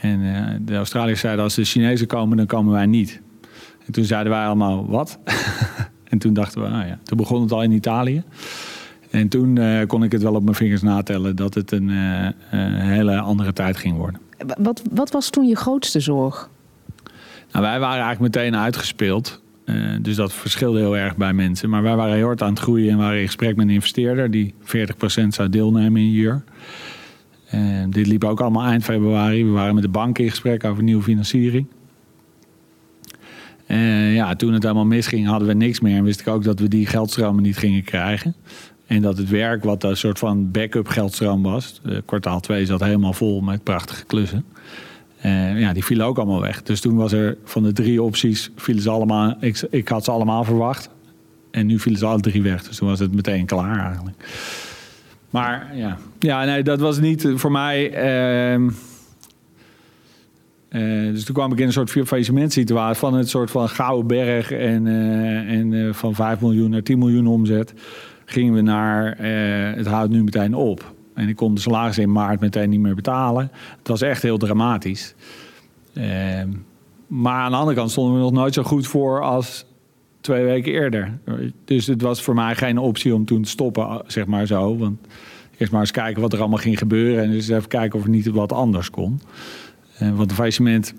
En 0.00 0.62
de 0.64 0.76
Australiërs 0.76 1.20
zeiden: 1.20 1.44
als 1.44 1.54
de 1.54 1.64
Chinezen 1.64 2.06
komen, 2.06 2.36
dan 2.36 2.46
komen 2.46 2.72
wij 2.72 2.86
niet. 2.86 3.20
En 3.86 3.92
toen 3.92 4.04
zeiden 4.04 4.32
wij 4.32 4.44
allemaal: 4.44 4.86
wat? 4.86 5.18
en 6.10 6.18
toen 6.18 6.34
dachten 6.34 6.62
we: 6.62 6.68
ah 6.68 6.86
ja. 6.86 6.98
Toen 7.02 7.16
begon 7.16 7.42
het 7.42 7.52
al 7.52 7.62
in 7.62 7.72
Italië. 7.72 8.22
En 9.16 9.28
toen 9.28 9.56
uh, 9.56 9.86
kon 9.86 10.02
ik 10.02 10.12
het 10.12 10.22
wel 10.22 10.34
op 10.34 10.42
mijn 10.42 10.56
vingers 10.56 10.82
natellen 10.82 11.36
dat 11.36 11.54
het 11.54 11.72
een 11.72 11.88
hele 12.80 13.18
andere 13.18 13.52
tijd 13.52 13.76
ging 13.76 13.96
worden. 13.96 14.20
Wat, 14.58 14.82
wat 14.90 15.10
was 15.10 15.30
toen 15.30 15.46
je 15.46 15.56
grootste 15.56 16.00
zorg? 16.00 16.50
Nou, 17.52 17.64
wij 17.64 17.80
waren 17.80 18.04
eigenlijk 18.04 18.34
meteen 18.34 18.56
uitgespeeld. 18.56 19.40
Uh, 19.66 19.96
dus 20.00 20.16
dat 20.16 20.32
verschilde 20.32 20.78
heel 20.78 20.96
erg 20.96 21.16
bij 21.16 21.32
mensen. 21.32 21.70
Maar 21.70 21.82
wij 21.82 21.96
waren 21.96 22.14
heel 22.14 22.26
hard 22.26 22.42
aan 22.42 22.50
het 22.50 22.58
groeien 22.58 22.90
en 22.90 22.98
waren 22.98 23.20
in 23.20 23.26
gesprek 23.26 23.56
met 23.56 23.66
een 23.66 23.72
investeerder 23.72 24.30
die 24.30 24.54
40% 24.60 24.64
zou 25.28 25.48
deelnemen 25.48 26.00
in 26.00 26.06
een 26.06 26.12
jaar. 26.12 26.44
Uh, 27.54 27.84
dit 27.88 28.06
liep 28.06 28.24
ook 28.24 28.40
allemaal 28.40 28.66
eind 28.66 28.84
februari. 28.84 29.44
We 29.44 29.50
waren 29.50 29.74
met 29.74 29.82
de 29.82 29.88
bank 29.88 30.18
in 30.18 30.30
gesprek 30.30 30.64
over 30.64 30.82
nieuwe 30.82 31.02
financiering. 31.02 31.66
Uh, 33.68 34.14
ja, 34.14 34.34
toen 34.34 34.52
het 34.52 34.64
allemaal 34.64 34.84
misging, 34.84 35.26
hadden 35.26 35.48
we 35.48 35.54
niks 35.54 35.80
meer. 35.80 35.96
En 35.96 36.04
wist 36.04 36.20
ik 36.20 36.28
ook 36.28 36.44
dat 36.44 36.60
we 36.60 36.68
die 36.68 36.86
geldstromen 36.86 37.42
niet 37.42 37.56
gingen 37.56 37.84
krijgen. 37.84 38.34
En 38.86 39.02
dat 39.02 39.18
het 39.18 39.28
werk, 39.28 39.64
wat 39.64 39.84
een 39.84 39.96
soort 39.96 40.18
van 40.18 40.50
backup 40.50 40.88
geldstroom 40.88 41.42
was, 41.42 41.80
kwartaal 42.04 42.40
2 42.40 42.66
zat 42.66 42.80
helemaal 42.80 43.12
vol 43.12 43.40
met 43.40 43.62
prachtige 43.62 44.04
klussen. 44.04 44.44
Uh, 45.26 45.60
ja, 45.60 45.72
die 45.72 45.84
vielen 45.84 46.06
ook 46.06 46.16
allemaal 46.16 46.40
weg. 46.40 46.62
Dus 46.62 46.80
toen 46.80 46.96
was 46.96 47.12
er 47.12 47.36
van 47.44 47.62
de 47.62 47.72
drie 47.72 48.02
opties, 48.02 48.50
vielen 48.56 48.82
ze 48.82 48.90
allemaal, 48.90 49.36
ik, 49.40 49.66
ik 49.70 49.88
had 49.88 50.04
ze 50.04 50.10
allemaal 50.10 50.44
verwacht. 50.44 50.88
En 51.50 51.66
nu 51.66 51.78
vielen 51.78 52.00
ze 52.00 52.06
alle 52.06 52.20
drie 52.20 52.42
weg. 52.42 52.62
Dus 52.62 52.76
toen 52.76 52.88
was 52.88 52.98
het 52.98 53.14
meteen 53.14 53.46
klaar 53.46 53.86
eigenlijk. 53.86 54.16
Maar 55.30 55.70
ja, 55.74 55.98
ja 56.18 56.44
nee, 56.44 56.62
dat 56.62 56.80
was 56.80 57.00
niet 57.00 57.28
voor 57.34 57.50
mij. 57.52 58.04
Uh, 58.54 58.60
uh, 60.70 61.12
dus 61.12 61.24
toen 61.24 61.34
kwam 61.34 61.52
ik 61.52 61.58
in 61.58 61.66
een 61.66 61.72
soort 61.72 61.90
faillissementsituatie 61.90 62.98
van 62.98 63.14
het 63.14 63.28
soort 63.28 63.50
van 63.50 63.68
gouden 63.68 64.06
berg 64.06 64.52
en, 64.52 64.86
en 65.46 65.94
van 65.94 66.14
5 66.14 66.40
miljoen 66.40 66.70
naar 66.70 66.82
10 66.82 66.98
miljoen 66.98 67.26
omzet. 67.26 67.74
Gingen 68.28 68.54
we 68.54 68.60
naar 68.60 69.16
het 69.76 69.86
houdt 69.86 70.10
nu 70.10 70.24
meteen 70.24 70.54
op. 70.54 70.94
En 71.14 71.28
ik 71.28 71.36
kon 71.36 71.54
de 71.54 71.60
salaris 71.60 71.98
in 71.98 72.12
maart 72.12 72.40
meteen 72.40 72.70
niet 72.70 72.80
meer 72.80 72.94
betalen. 72.94 73.50
Het 73.78 73.88
was 73.88 74.02
echt 74.02 74.22
heel 74.22 74.38
dramatisch. 74.38 75.14
Ehm, 75.94 76.48
maar 77.06 77.40
aan 77.40 77.50
de 77.50 77.56
andere 77.56 77.76
kant 77.76 77.90
stonden 77.90 78.14
we 78.14 78.20
nog 78.20 78.32
nooit 78.32 78.54
zo 78.54 78.62
goed 78.62 78.86
voor 78.86 79.22
als 79.22 79.66
twee 80.20 80.44
weken 80.44 80.72
eerder. 80.72 81.18
Dus 81.64 81.86
het 81.86 82.02
was 82.02 82.22
voor 82.22 82.34
mij 82.34 82.54
geen 82.54 82.78
optie 82.78 83.14
om 83.14 83.24
toen 83.24 83.42
te 83.42 83.48
stoppen, 83.48 84.02
zeg 84.06 84.26
maar 84.26 84.46
zo. 84.46 84.76
Want 84.76 84.98
eerst 85.56 85.72
maar 85.72 85.80
eens 85.80 85.90
kijken 85.90 86.22
wat 86.22 86.32
er 86.32 86.38
allemaal 86.38 86.58
ging 86.58 86.78
gebeuren. 86.78 87.24
En 87.24 87.30
dus 87.30 87.48
even 87.48 87.68
kijken 87.68 87.98
of 87.98 88.04
er 88.04 88.10
niet 88.10 88.26
wat 88.26 88.52
anders 88.52 88.90
kon. 88.90 89.20
Uh, 90.02 90.08
want 90.08 90.20
het 90.20 90.32
faillissement, 90.32 90.94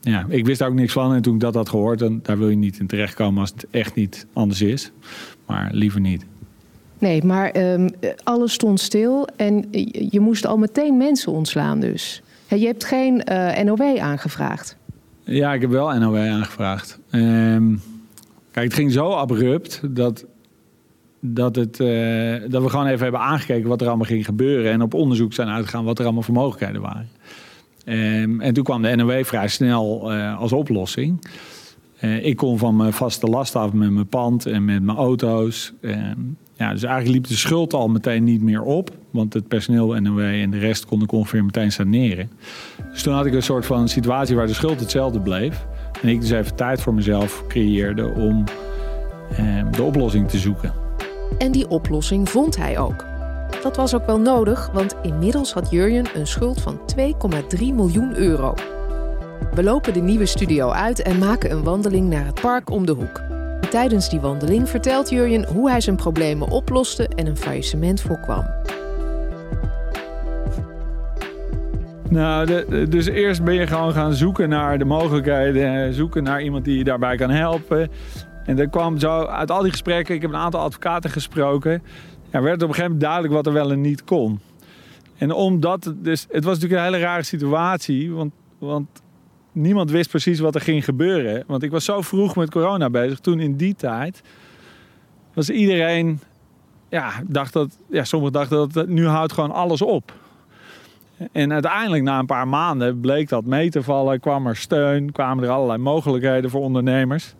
ja, 0.00 0.26
ik 0.28 0.46
wist 0.46 0.58
daar 0.58 0.68
ook 0.68 0.74
niks 0.74 0.92
van. 0.92 1.14
En 1.14 1.22
toen 1.22 1.34
ik 1.34 1.40
dat 1.40 1.54
had 1.54 1.68
gehoord, 1.68 1.98
dan, 1.98 2.20
daar 2.22 2.38
wil 2.38 2.48
je 2.48 2.56
niet 2.56 2.78
in 2.78 2.86
terechtkomen 2.86 3.40
als 3.40 3.50
het 3.50 3.66
echt 3.70 3.94
niet 3.94 4.26
anders 4.32 4.62
is. 4.62 4.92
Maar 5.46 5.70
liever 5.72 6.00
niet. 6.00 6.26
Nee, 7.00 7.24
maar 7.24 7.56
um, 7.56 7.90
alles 8.22 8.52
stond 8.52 8.80
stil 8.80 9.26
en 9.36 9.64
je 10.10 10.20
moest 10.20 10.46
al 10.46 10.56
meteen 10.56 10.96
mensen 10.96 11.32
ontslaan 11.32 11.80
dus. 11.80 12.22
Je 12.48 12.66
hebt 12.66 12.84
geen 12.84 13.22
uh, 13.28 13.58
eh, 13.58 13.64
NOW 13.64 13.98
aangevraagd. 13.98 14.76
Ja, 15.24 15.52
ik 15.52 15.60
heb 15.60 15.70
wel 15.70 15.98
NOW 15.98 16.16
aangevraagd. 16.16 16.98
Um, 17.10 17.80
kijk, 18.50 18.66
het 18.66 18.74
ging 18.74 18.92
zo 18.92 19.10
abrupt 19.10 19.80
dat, 19.90 20.24
dat, 21.20 21.56
het, 21.56 21.80
uh, 21.80 21.88
dat 22.48 22.62
we 22.62 22.68
gewoon 22.68 22.86
even 22.86 23.02
hebben 23.02 23.20
aangekeken 23.20 23.68
wat 23.68 23.80
er 23.80 23.88
allemaal 23.88 24.06
ging 24.06 24.24
gebeuren. 24.24 24.72
En 24.72 24.82
op 24.82 24.94
onderzoek 24.94 25.32
zijn 25.32 25.48
uitgegaan 25.48 25.84
wat 25.84 25.98
er 25.98 26.04
allemaal 26.04 26.22
voor 26.22 26.34
mogelijkheden 26.34 26.82
waren. 26.82 27.08
Um, 27.84 28.40
en 28.40 28.54
toen 28.54 28.64
kwam 28.64 28.82
de 28.82 28.96
NOW 28.96 29.24
vrij 29.24 29.48
snel 29.48 30.12
uh, 30.12 30.38
als 30.38 30.52
oplossing. 30.52 31.30
Ik 32.20 32.36
kon 32.36 32.58
van 32.58 32.76
mijn 32.76 32.92
vaste 32.92 33.26
last 33.26 33.56
af 33.56 33.72
met 33.72 33.90
mijn 33.90 34.06
pand 34.06 34.46
en 34.46 34.64
met 34.64 34.82
mijn 34.82 34.98
auto's. 34.98 35.72
Dus 36.68 36.82
eigenlijk 36.82 37.14
liep 37.14 37.26
de 37.26 37.36
schuld 37.36 37.74
al 37.74 37.88
meteen 37.88 38.24
niet 38.24 38.42
meer 38.42 38.62
op. 38.62 38.90
Want 39.10 39.34
het 39.34 39.48
personeel, 39.48 40.00
NOW 40.00 40.18
en 40.18 40.50
de 40.50 40.58
rest 40.58 40.86
kon 40.86 41.02
ik 41.02 41.12
ongeveer 41.12 41.44
meteen 41.44 41.72
saneren. 41.72 42.30
Dus 42.92 43.02
toen 43.02 43.14
had 43.14 43.26
ik 43.26 43.34
een 43.34 43.42
soort 43.42 43.66
van 43.66 43.88
situatie 43.88 44.36
waar 44.36 44.46
de 44.46 44.54
schuld 44.54 44.80
hetzelfde 44.80 45.20
bleef. 45.20 45.66
En 46.02 46.08
ik 46.08 46.20
dus 46.20 46.30
even 46.30 46.56
tijd 46.56 46.80
voor 46.80 46.94
mezelf 46.94 47.44
creëerde 47.48 48.12
om 48.16 48.44
uh, 49.40 49.64
de 49.70 49.82
oplossing 49.82 50.28
te 50.28 50.38
zoeken. 50.38 50.72
En 51.38 51.52
die 51.52 51.68
oplossing 51.68 52.28
vond 52.28 52.56
hij 52.56 52.78
ook. 52.78 53.04
Dat 53.62 53.76
was 53.76 53.94
ook 53.94 54.06
wel 54.06 54.20
nodig, 54.20 54.70
want 54.72 54.96
inmiddels 55.02 55.52
had 55.52 55.70
Jurjen 55.70 56.06
een 56.14 56.26
schuld 56.26 56.60
van 56.60 56.80
2,3 56.96 57.06
miljoen 57.58 58.16
euro. 58.16 58.54
We 59.54 59.62
lopen 59.62 59.92
de 59.92 60.00
nieuwe 60.00 60.26
studio 60.26 60.70
uit 60.70 61.02
en 61.02 61.18
maken 61.18 61.50
een 61.50 61.62
wandeling 61.62 62.08
naar 62.08 62.26
het 62.26 62.40
park 62.40 62.70
om 62.70 62.86
de 62.86 62.92
hoek. 62.92 63.39
Tijdens 63.70 64.08
die 64.08 64.20
wandeling 64.20 64.68
vertelt 64.68 65.10
Jurjen 65.10 65.46
hoe 65.46 65.70
hij 65.70 65.80
zijn 65.80 65.96
problemen 65.96 66.48
oploste 66.48 67.08
en 67.08 67.26
een 67.26 67.36
faillissement 67.36 68.00
voorkwam. 68.00 68.44
Nou, 72.08 72.46
dus 72.88 73.06
eerst 73.06 73.44
ben 73.44 73.54
je 73.54 73.66
gewoon 73.66 73.92
gaan 73.92 74.14
zoeken 74.14 74.48
naar 74.48 74.78
de 74.78 74.84
mogelijkheden, 74.84 75.94
zoeken 75.94 76.22
naar 76.22 76.42
iemand 76.42 76.64
die 76.64 76.78
je 76.78 76.84
daarbij 76.84 77.16
kan 77.16 77.30
helpen. 77.30 77.90
En 78.44 78.56
dat 78.56 78.70
kwam 78.70 78.98
zo 78.98 79.24
uit 79.24 79.50
al 79.50 79.62
die 79.62 79.70
gesprekken, 79.70 80.14
ik 80.14 80.22
heb 80.22 80.30
een 80.30 80.36
aantal 80.36 80.60
advocaten 80.60 81.10
gesproken, 81.10 81.82
ja, 82.30 82.42
werd 82.42 82.62
op 82.62 82.68
een 82.68 82.74
gegeven 82.74 82.82
moment 82.82 83.00
duidelijk 83.00 83.32
wat 83.32 83.46
er 83.46 83.52
wel 83.52 83.70
en 83.70 83.80
niet 83.80 84.04
kon. 84.04 84.40
En 85.18 85.32
omdat, 85.32 85.94
dus, 85.96 86.26
het 86.30 86.44
was 86.44 86.54
natuurlijk 86.54 86.80
een 86.80 86.92
hele 86.92 87.04
rare 87.04 87.22
situatie, 87.22 88.12
want, 88.12 88.32
want 88.58 88.88
niemand 89.52 89.90
wist 89.90 90.10
precies 90.10 90.40
wat 90.40 90.54
er 90.54 90.60
ging 90.60 90.84
gebeuren. 90.84 91.44
Want 91.46 91.62
ik 91.62 91.70
was 91.70 91.84
zo 91.84 92.00
vroeg 92.00 92.36
met 92.36 92.50
corona 92.50 92.90
bezig. 92.90 93.18
Toen 93.18 93.40
in 93.40 93.56
die 93.56 93.74
tijd 93.74 94.22
was 95.34 95.50
iedereen, 95.50 96.20
ja, 96.88 97.12
dacht 97.26 97.52
dat, 97.52 97.78
ja, 97.88 98.04
sommigen 98.04 98.32
dachten 98.32 98.70
dat 98.72 98.88
nu 98.88 99.06
houdt 99.06 99.32
gewoon 99.32 99.50
alles 99.52 99.82
op. 99.82 100.12
En 101.32 101.52
uiteindelijk 101.52 102.02
na 102.02 102.18
een 102.18 102.26
paar 102.26 102.48
maanden 102.48 103.00
bleek 103.00 103.28
dat 103.28 103.44
mee 103.44 103.70
te 103.70 103.82
vallen, 103.82 104.20
kwam 104.20 104.46
er 104.46 104.56
steun, 104.56 105.12
kwamen 105.12 105.44
er 105.44 105.50
allerlei 105.50 105.78
mogelijkheden 105.78 106.50
voor 106.50 106.60
ondernemers. 106.60 107.34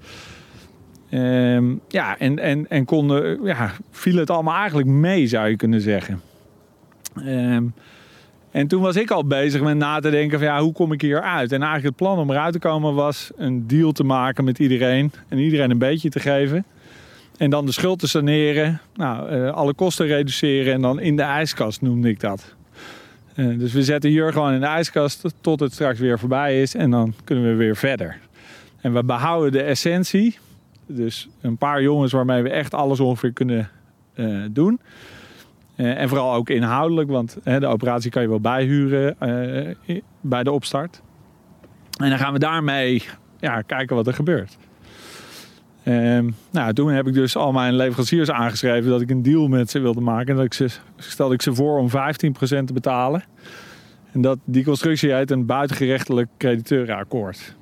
Ehm, 1.11 1.75
ja, 1.89 2.19
en, 2.19 2.39
en, 2.39 2.71
en 2.71 2.85
konden, 2.85 3.45
ja, 3.45 3.73
viel 3.91 4.17
het 4.17 4.31
allemaal 4.31 4.57
eigenlijk 4.57 4.89
mee, 4.89 5.27
zou 5.27 5.49
je 5.49 5.57
kunnen 5.57 5.81
zeggen. 5.81 6.21
Ehm, 7.25 7.65
en 8.51 8.67
toen 8.67 8.83
was 8.83 8.97
ik 8.97 9.11
al 9.11 9.25
bezig 9.25 9.61
met 9.61 9.77
na 9.77 10.01
te 10.01 10.11
denken 10.11 10.39
van 10.39 10.49
ja, 10.49 10.61
hoe 10.61 10.73
kom 10.73 10.93
ik 10.93 11.01
hier 11.01 11.23
uit? 11.23 11.53
En 11.53 11.63
eigenlijk 11.63 11.85
het 11.85 12.07
plan 12.07 12.19
om 12.19 12.31
eruit 12.31 12.53
te 12.53 12.59
komen 12.59 12.95
was 12.95 13.31
een 13.37 13.67
deal 13.67 13.93
te 13.93 14.05
maken 14.05 14.45
met 14.45 14.59
iedereen. 14.59 15.13
En 15.29 15.39
iedereen 15.39 15.71
een 15.71 15.79
beetje 15.79 16.09
te 16.09 16.21
geven. 16.21 16.65
En 17.37 17.51
dan 17.51 17.67
de 17.67 17.73
schuld 17.73 17.99
te 17.99 18.09
saneren. 18.09 18.81
Nou, 18.95 19.37
uh, 19.37 19.53
alle 19.53 19.75
kosten 19.75 20.07
reduceren 20.07 20.75
en 20.75 20.81
dan 20.81 21.01
in 21.01 21.17
de 21.17 21.23
ijskast 21.23 21.81
noemde 21.81 22.09
ik 22.09 22.21
dat. 22.21 22.55
Uh, 23.37 23.59
dus 23.59 23.73
we 23.73 23.83
zetten 23.83 24.11
hier 24.11 24.33
gewoon 24.33 24.53
in 24.53 24.61
de 24.61 24.67
ijskast 24.67 25.35
tot 25.41 25.61
het 25.61 25.73
straks 25.73 25.99
weer 25.99 26.19
voorbij 26.19 26.63
is. 26.63 26.75
En 26.75 26.91
dan 26.91 27.15
kunnen 27.25 27.45
we 27.45 27.55
weer 27.55 27.77
verder. 27.77 28.19
En 28.81 28.93
we 28.93 29.05
behouden 29.05 29.53
de 29.53 29.63
essentie. 29.63 30.39
Dus 30.87 31.29
een 31.41 31.57
paar 31.57 31.83
jongens 31.83 32.13
waarmee 32.13 32.43
we 32.43 32.51
echt 32.51 32.75
alles 32.75 33.01
ongeveer 33.01 33.33
kunnen 33.33 33.71
uh, 34.15 34.45
doen. 34.51 34.81
Uh, 35.81 36.01
en 36.01 36.09
vooral 36.09 36.35
ook 36.35 36.51
inhoudelijk, 36.51 37.11
want 37.11 37.37
de 37.45 37.67
operatie 37.67 38.11
kan 38.11 38.23
je 38.23 38.29
wel 38.29 38.41
bijhuren 38.41 39.17
uh, 39.87 40.01
bij 40.21 40.43
de 40.43 40.53
opstart. 40.53 41.03
En 42.01 42.09
dan 42.09 42.19
gaan 42.19 42.33
we 42.33 42.39
daarmee 42.39 43.03
ja, 43.39 43.63
kijken 43.63 43.97
wat 43.97 44.07
er 44.07 44.15
gebeurt. 44.15 44.57
Um, 45.85 46.35
nou, 46.51 46.73
toen 46.73 46.91
heb 46.91 47.07
ik 47.07 47.15
dus 47.15 47.37
al 47.37 47.53
mijn 47.53 47.75
leveranciers 47.75 48.31
aangeschreven 48.31 48.91
dat 48.91 49.01
ik 49.01 49.11
een 49.11 49.23
deal 49.23 49.49
met 49.49 49.71
ze 49.71 49.79
wilde 49.79 50.01
maken. 50.01 50.37
Dat 50.37 50.45
ik 50.45 50.55
ze, 50.55 50.69
stelde 50.97 51.35
ik 51.35 51.43
ze 51.43 51.55
voor 51.55 51.79
om 51.79 51.89
15% 51.89 51.93
te 52.65 52.73
betalen. 52.73 53.23
En 54.13 54.21
dat 54.21 54.39
die 54.45 54.65
constructie 54.65 55.13
heet 55.13 55.31
een 55.31 55.47
buitengerechtelijk 55.47 56.29
crediteurenakkoord. 56.39 57.57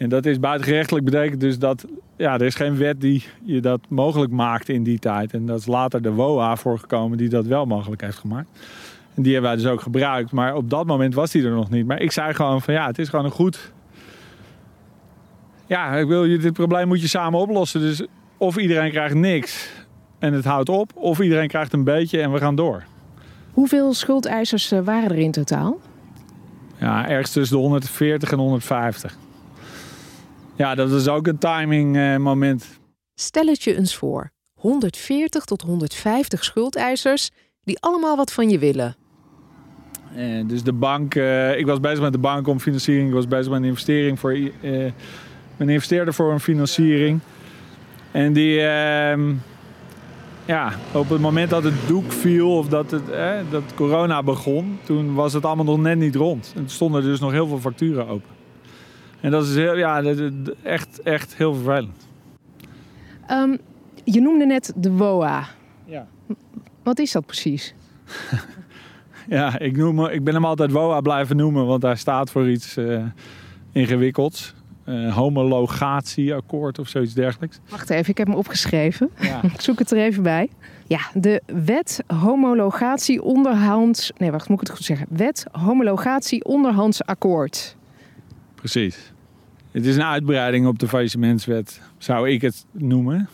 En 0.00 0.08
dat 0.08 0.26
is 0.26 0.40
buitengerechtelijk 0.40 1.04
betekent 1.04 1.40
dus 1.40 1.58
dat 1.58 1.86
ja, 2.16 2.34
er 2.34 2.42
is 2.42 2.54
geen 2.54 2.76
wet 2.76 3.00
die 3.00 3.24
je 3.42 3.60
dat 3.60 3.80
mogelijk 3.88 4.32
maakte 4.32 4.72
in 4.72 4.82
die 4.82 4.98
tijd. 4.98 5.32
En 5.32 5.46
dat 5.46 5.58
is 5.58 5.66
later 5.66 6.02
de 6.02 6.12
WOA 6.12 6.56
voorgekomen 6.56 7.18
die 7.18 7.28
dat 7.28 7.46
wel 7.46 7.66
mogelijk 7.66 8.00
heeft 8.00 8.18
gemaakt. 8.18 8.48
En 9.14 9.22
die 9.22 9.32
hebben 9.32 9.50
wij 9.50 9.60
dus 9.60 9.70
ook 9.70 9.80
gebruikt. 9.80 10.32
Maar 10.32 10.54
op 10.54 10.70
dat 10.70 10.86
moment 10.86 11.14
was 11.14 11.30
die 11.30 11.44
er 11.44 11.50
nog 11.50 11.70
niet. 11.70 11.86
Maar 11.86 12.00
ik 12.00 12.12
zei 12.12 12.34
gewoon 12.34 12.62
van 12.62 12.74
ja, 12.74 12.86
het 12.86 12.98
is 12.98 13.08
gewoon 13.08 13.24
een 13.24 13.30
goed... 13.30 13.72
Ja, 15.66 15.96
ik 15.96 16.06
wil, 16.06 16.22
dit 16.22 16.52
probleem 16.52 16.88
moet 16.88 17.00
je 17.00 17.08
samen 17.08 17.40
oplossen. 17.40 17.80
Dus 17.80 18.06
of 18.36 18.56
iedereen 18.56 18.90
krijgt 18.90 19.14
niks 19.14 19.70
en 20.18 20.32
het 20.32 20.44
houdt 20.44 20.68
op. 20.68 20.92
Of 20.94 21.20
iedereen 21.20 21.48
krijgt 21.48 21.72
een 21.72 21.84
beetje 21.84 22.20
en 22.20 22.32
we 22.32 22.38
gaan 22.38 22.54
door. 22.54 22.84
Hoeveel 23.52 23.94
schuldeisers 23.94 24.72
eh, 24.72 24.80
waren 24.80 25.10
er 25.10 25.18
in 25.18 25.30
totaal? 25.30 25.80
Ja, 26.76 27.08
ergens 27.08 27.32
tussen 27.32 27.56
de 27.56 27.62
140 27.62 28.32
en 28.32 28.38
150. 28.38 29.16
Ja, 30.60 30.74
dat 30.74 30.90
is 30.90 31.08
ook 31.08 31.26
een 31.26 31.38
timing 31.38 31.96
uh, 31.96 32.16
moment. 32.16 32.80
Stel 33.14 33.46
het 33.46 33.62
je 33.62 33.76
eens 33.76 33.96
voor. 33.96 34.30
140 34.54 35.44
tot 35.44 35.62
150 35.62 36.44
schuldeisers 36.44 37.30
die 37.62 37.80
allemaal 37.80 38.16
wat 38.16 38.32
van 38.32 38.50
je 38.50 38.58
willen. 38.58 38.96
Uh, 40.16 40.48
dus 40.48 40.62
de 40.62 40.72
bank, 40.72 41.14
uh, 41.14 41.58
ik 41.58 41.66
was 41.66 41.80
bezig 41.80 42.00
met 42.00 42.12
de 42.12 42.18
bank 42.18 42.46
om 42.46 42.60
financiering. 42.60 43.08
Ik 43.08 43.14
was 43.14 43.28
bezig 43.28 43.52
met 43.52 43.60
een 43.60 43.66
investering 43.66 44.18
voor 44.18 44.32
een 45.56 45.68
investeerder 45.68 46.14
voor 46.14 46.32
een 46.32 46.40
financiering. 46.40 47.20
En 48.10 48.32
die, 48.32 48.60
ehm, 48.60 49.34
ja, 50.44 50.72
op 50.92 51.08
het 51.08 51.20
moment 51.20 51.50
dat 51.50 51.64
het 51.64 51.86
doek 51.86 52.12
viel 52.12 52.56
of 52.56 52.68
dat, 52.68 52.90
het, 52.90 53.06
dat 53.50 53.74
corona 53.74 54.22
begon, 54.22 54.78
toen 54.84 55.14
was 55.14 55.32
het 55.32 55.44
allemaal 55.44 55.64
nog 55.64 55.78
net 55.78 55.98
niet 55.98 56.14
rond. 56.14 56.52
En 56.54 56.60
toen 56.60 56.68
stonden 56.68 57.02
er 57.02 57.08
dus 57.08 57.20
nog 57.20 57.32
heel 57.32 57.46
veel 57.46 57.60
facturen 57.60 58.08
open. 58.08 58.39
En 59.20 59.30
dat 59.30 59.44
is 59.46 59.54
heel, 59.54 59.76
ja, 59.76 60.02
echt, 60.62 61.02
echt 61.02 61.34
heel 61.36 61.54
vervelend. 61.54 62.06
Um, 63.30 63.58
je 64.04 64.20
noemde 64.20 64.46
net 64.46 64.72
de 64.76 64.92
WOA. 64.92 65.48
Ja. 65.84 66.06
Wat 66.82 66.98
is 66.98 67.12
dat 67.12 67.26
precies? 67.26 67.74
ja, 69.28 69.58
ik, 69.58 69.76
noem, 69.76 70.06
ik 70.06 70.24
ben 70.24 70.34
hem 70.34 70.44
altijd 70.44 70.70
WOA 70.70 71.00
blijven 71.00 71.36
noemen, 71.36 71.66
want 71.66 71.82
hij 71.82 71.96
staat 71.96 72.30
voor 72.30 72.50
iets 72.50 72.76
uh, 72.76 73.04
ingewikkelds. 73.72 74.54
Uh, 74.86 75.16
homologatieakkoord 75.16 76.78
of 76.78 76.88
zoiets 76.88 77.14
dergelijks. 77.14 77.60
Wacht 77.68 77.90
even, 77.90 78.10
ik 78.10 78.18
heb 78.18 78.26
hem 78.26 78.36
opgeschreven. 78.36 79.10
Ja. 79.20 79.42
ik 79.54 79.60
zoek 79.60 79.78
het 79.78 79.90
er 79.90 79.98
even 79.98 80.22
bij. 80.22 80.48
Ja, 80.86 81.00
de 81.14 81.42
wet 81.46 82.02
homologatie 82.06 83.22
onderhands... 83.22 84.12
Nee, 84.16 84.30
wacht, 84.30 84.48
moet 84.48 84.60
ik 84.60 84.66
het 84.66 84.76
goed 84.76 84.86
zeggen? 84.86 85.06
Wet 85.10 85.46
homologatie 85.52 86.44
onderhands 86.44 87.04
akkoord. 87.04 87.76
Precies. 88.60 89.12
Het 89.70 89.86
is 89.86 89.96
een 89.96 90.02
uitbreiding 90.02 90.66
op 90.66 90.78
de 90.78 90.88
faillissementswet, 90.88 91.80
zou 91.98 92.30
ik 92.30 92.40
het 92.40 92.64
noemen. 92.72 93.28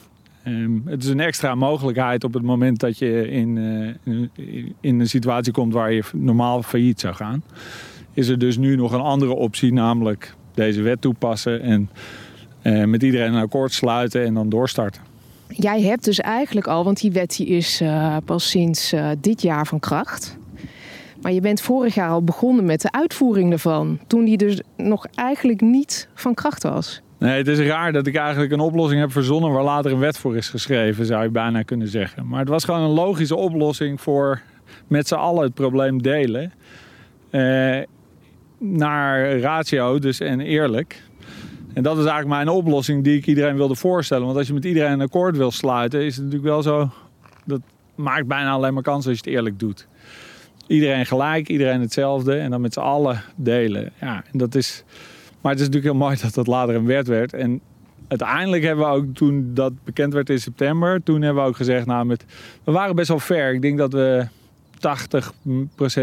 Um, 0.46 0.82
het 0.84 1.02
is 1.02 1.08
een 1.08 1.20
extra 1.20 1.54
mogelijkheid 1.54 2.24
op 2.24 2.34
het 2.34 2.42
moment 2.42 2.80
dat 2.80 2.98
je 2.98 3.28
in, 3.28 3.56
uh, 4.04 4.28
in 4.80 5.00
een 5.00 5.08
situatie 5.08 5.52
komt 5.52 5.72
waar 5.72 5.92
je 5.92 6.02
normaal 6.12 6.62
failliet 6.62 7.00
zou 7.00 7.14
gaan. 7.14 7.42
Is 8.12 8.28
er 8.28 8.38
dus 8.38 8.56
nu 8.56 8.76
nog 8.76 8.92
een 8.92 9.00
andere 9.00 9.34
optie, 9.34 9.72
namelijk 9.72 10.34
deze 10.54 10.82
wet 10.82 11.00
toepassen 11.00 11.60
en 11.60 11.90
uh, 12.62 12.84
met 12.84 13.02
iedereen 13.02 13.34
een 13.34 13.42
akkoord 13.42 13.72
sluiten 13.72 14.24
en 14.24 14.34
dan 14.34 14.48
doorstarten. 14.48 15.02
Jij 15.48 15.82
hebt 15.82 16.04
dus 16.04 16.20
eigenlijk 16.20 16.66
al, 16.66 16.84
want 16.84 17.00
die 17.00 17.12
wet 17.12 17.36
die 17.36 17.46
is 17.46 17.82
uh, 17.82 18.16
pas 18.24 18.50
sinds 18.50 18.94
dit 19.20 19.42
jaar 19.42 19.66
van 19.66 19.80
kracht. 19.80 20.36
Maar 21.22 21.32
je 21.32 21.40
bent 21.40 21.60
vorig 21.60 21.94
jaar 21.94 22.10
al 22.10 22.24
begonnen 22.24 22.64
met 22.64 22.80
de 22.80 22.92
uitvoering 22.92 23.52
ervan. 23.52 23.98
Toen 24.06 24.24
die 24.24 24.36
dus 24.36 24.60
nog 24.76 25.06
eigenlijk 25.14 25.60
niet 25.60 26.08
van 26.14 26.34
kracht 26.34 26.62
was. 26.62 27.02
Nee, 27.18 27.36
het 27.36 27.48
is 27.48 27.58
raar 27.58 27.92
dat 27.92 28.06
ik 28.06 28.16
eigenlijk 28.16 28.52
een 28.52 28.60
oplossing 28.60 29.00
heb 29.00 29.12
verzonnen 29.12 29.52
waar 29.52 29.64
later 29.64 29.92
een 29.92 29.98
wet 29.98 30.18
voor 30.18 30.36
is 30.36 30.48
geschreven, 30.48 31.06
zou 31.06 31.22
je 31.22 31.28
bijna 31.28 31.62
kunnen 31.62 31.88
zeggen. 31.88 32.28
Maar 32.28 32.40
het 32.40 32.48
was 32.48 32.64
gewoon 32.64 32.80
een 32.80 32.90
logische 32.90 33.36
oplossing 33.36 34.00
voor 34.00 34.40
met 34.86 35.08
z'n 35.08 35.14
allen 35.14 35.42
het 35.42 35.54
probleem 35.54 36.02
delen. 36.02 36.52
Eh, 37.30 37.78
naar 38.58 39.38
ratio, 39.38 39.98
dus 39.98 40.20
en 40.20 40.40
eerlijk. 40.40 41.02
En 41.74 41.82
dat 41.82 41.98
is 41.98 42.04
eigenlijk 42.04 42.28
mijn 42.28 42.48
oplossing 42.48 43.04
die 43.04 43.16
ik 43.16 43.26
iedereen 43.26 43.56
wilde 43.56 43.74
voorstellen. 43.74 44.24
Want 44.24 44.36
als 44.36 44.46
je 44.46 44.52
met 44.52 44.64
iedereen 44.64 44.92
een 44.92 45.00
akkoord 45.00 45.36
wil 45.36 45.50
sluiten, 45.50 46.04
is 46.04 46.16
het 46.16 46.24
natuurlijk 46.24 46.50
wel 46.50 46.62
zo. 46.62 46.90
Dat 47.44 47.60
maakt 47.94 48.26
bijna 48.26 48.50
alleen 48.50 48.74
maar 48.74 48.82
kans 48.82 49.06
als 49.06 49.18
je 49.18 49.24
het 49.24 49.34
eerlijk 49.34 49.58
doet 49.58 49.86
iedereen 50.66 51.06
gelijk, 51.06 51.48
iedereen 51.48 51.80
hetzelfde 51.80 52.36
en 52.36 52.50
dan 52.50 52.60
met 52.60 52.72
z'n 52.72 52.80
allen 52.80 53.22
delen. 53.36 53.92
Ja, 54.00 54.24
en 54.32 54.38
dat 54.38 54.54
is, 54.54 54.84
maar 55.40 55.52
het 55.52 55.60
is 55.60 55.66
natuurlijk 55.66 55.92
heel 55.94 56.06
mooi 56.06 56.16
dat 56.22 56.34
dat 56.34 56.46
later 56.46 56.74
een 56.74 56.86
wet 56.86 57.06
werd. 57.06 57.32
En 57.32 57.60
uiteindelijk 58.08 58.62
hebben 58.62 58.84
we 58.84 58.90
ook, 58.90 59.04
toen 59.14 59.50
dat 59.54 59.72
bekend 59.84 60.12
werd 60.12 60.30
in 60.30 60.40
september, 60.40 61.02
toen 61.02 61.22
hebben 61.22 61.42
we 61.42 61.48
ook 61.48 61.56
gezegd, 61.56 61.86
nou, 61.86 62.06
met, 62.06 62.24
we 62.64 62.72
waren 62.72 62.96
best 62.96 63.08
wel 63.08 63.18
ver. 63.18 63.54
Ik 63.54 63.62
denk 63.62 63.78
dat 63.78 63.92
we 63.92 64.26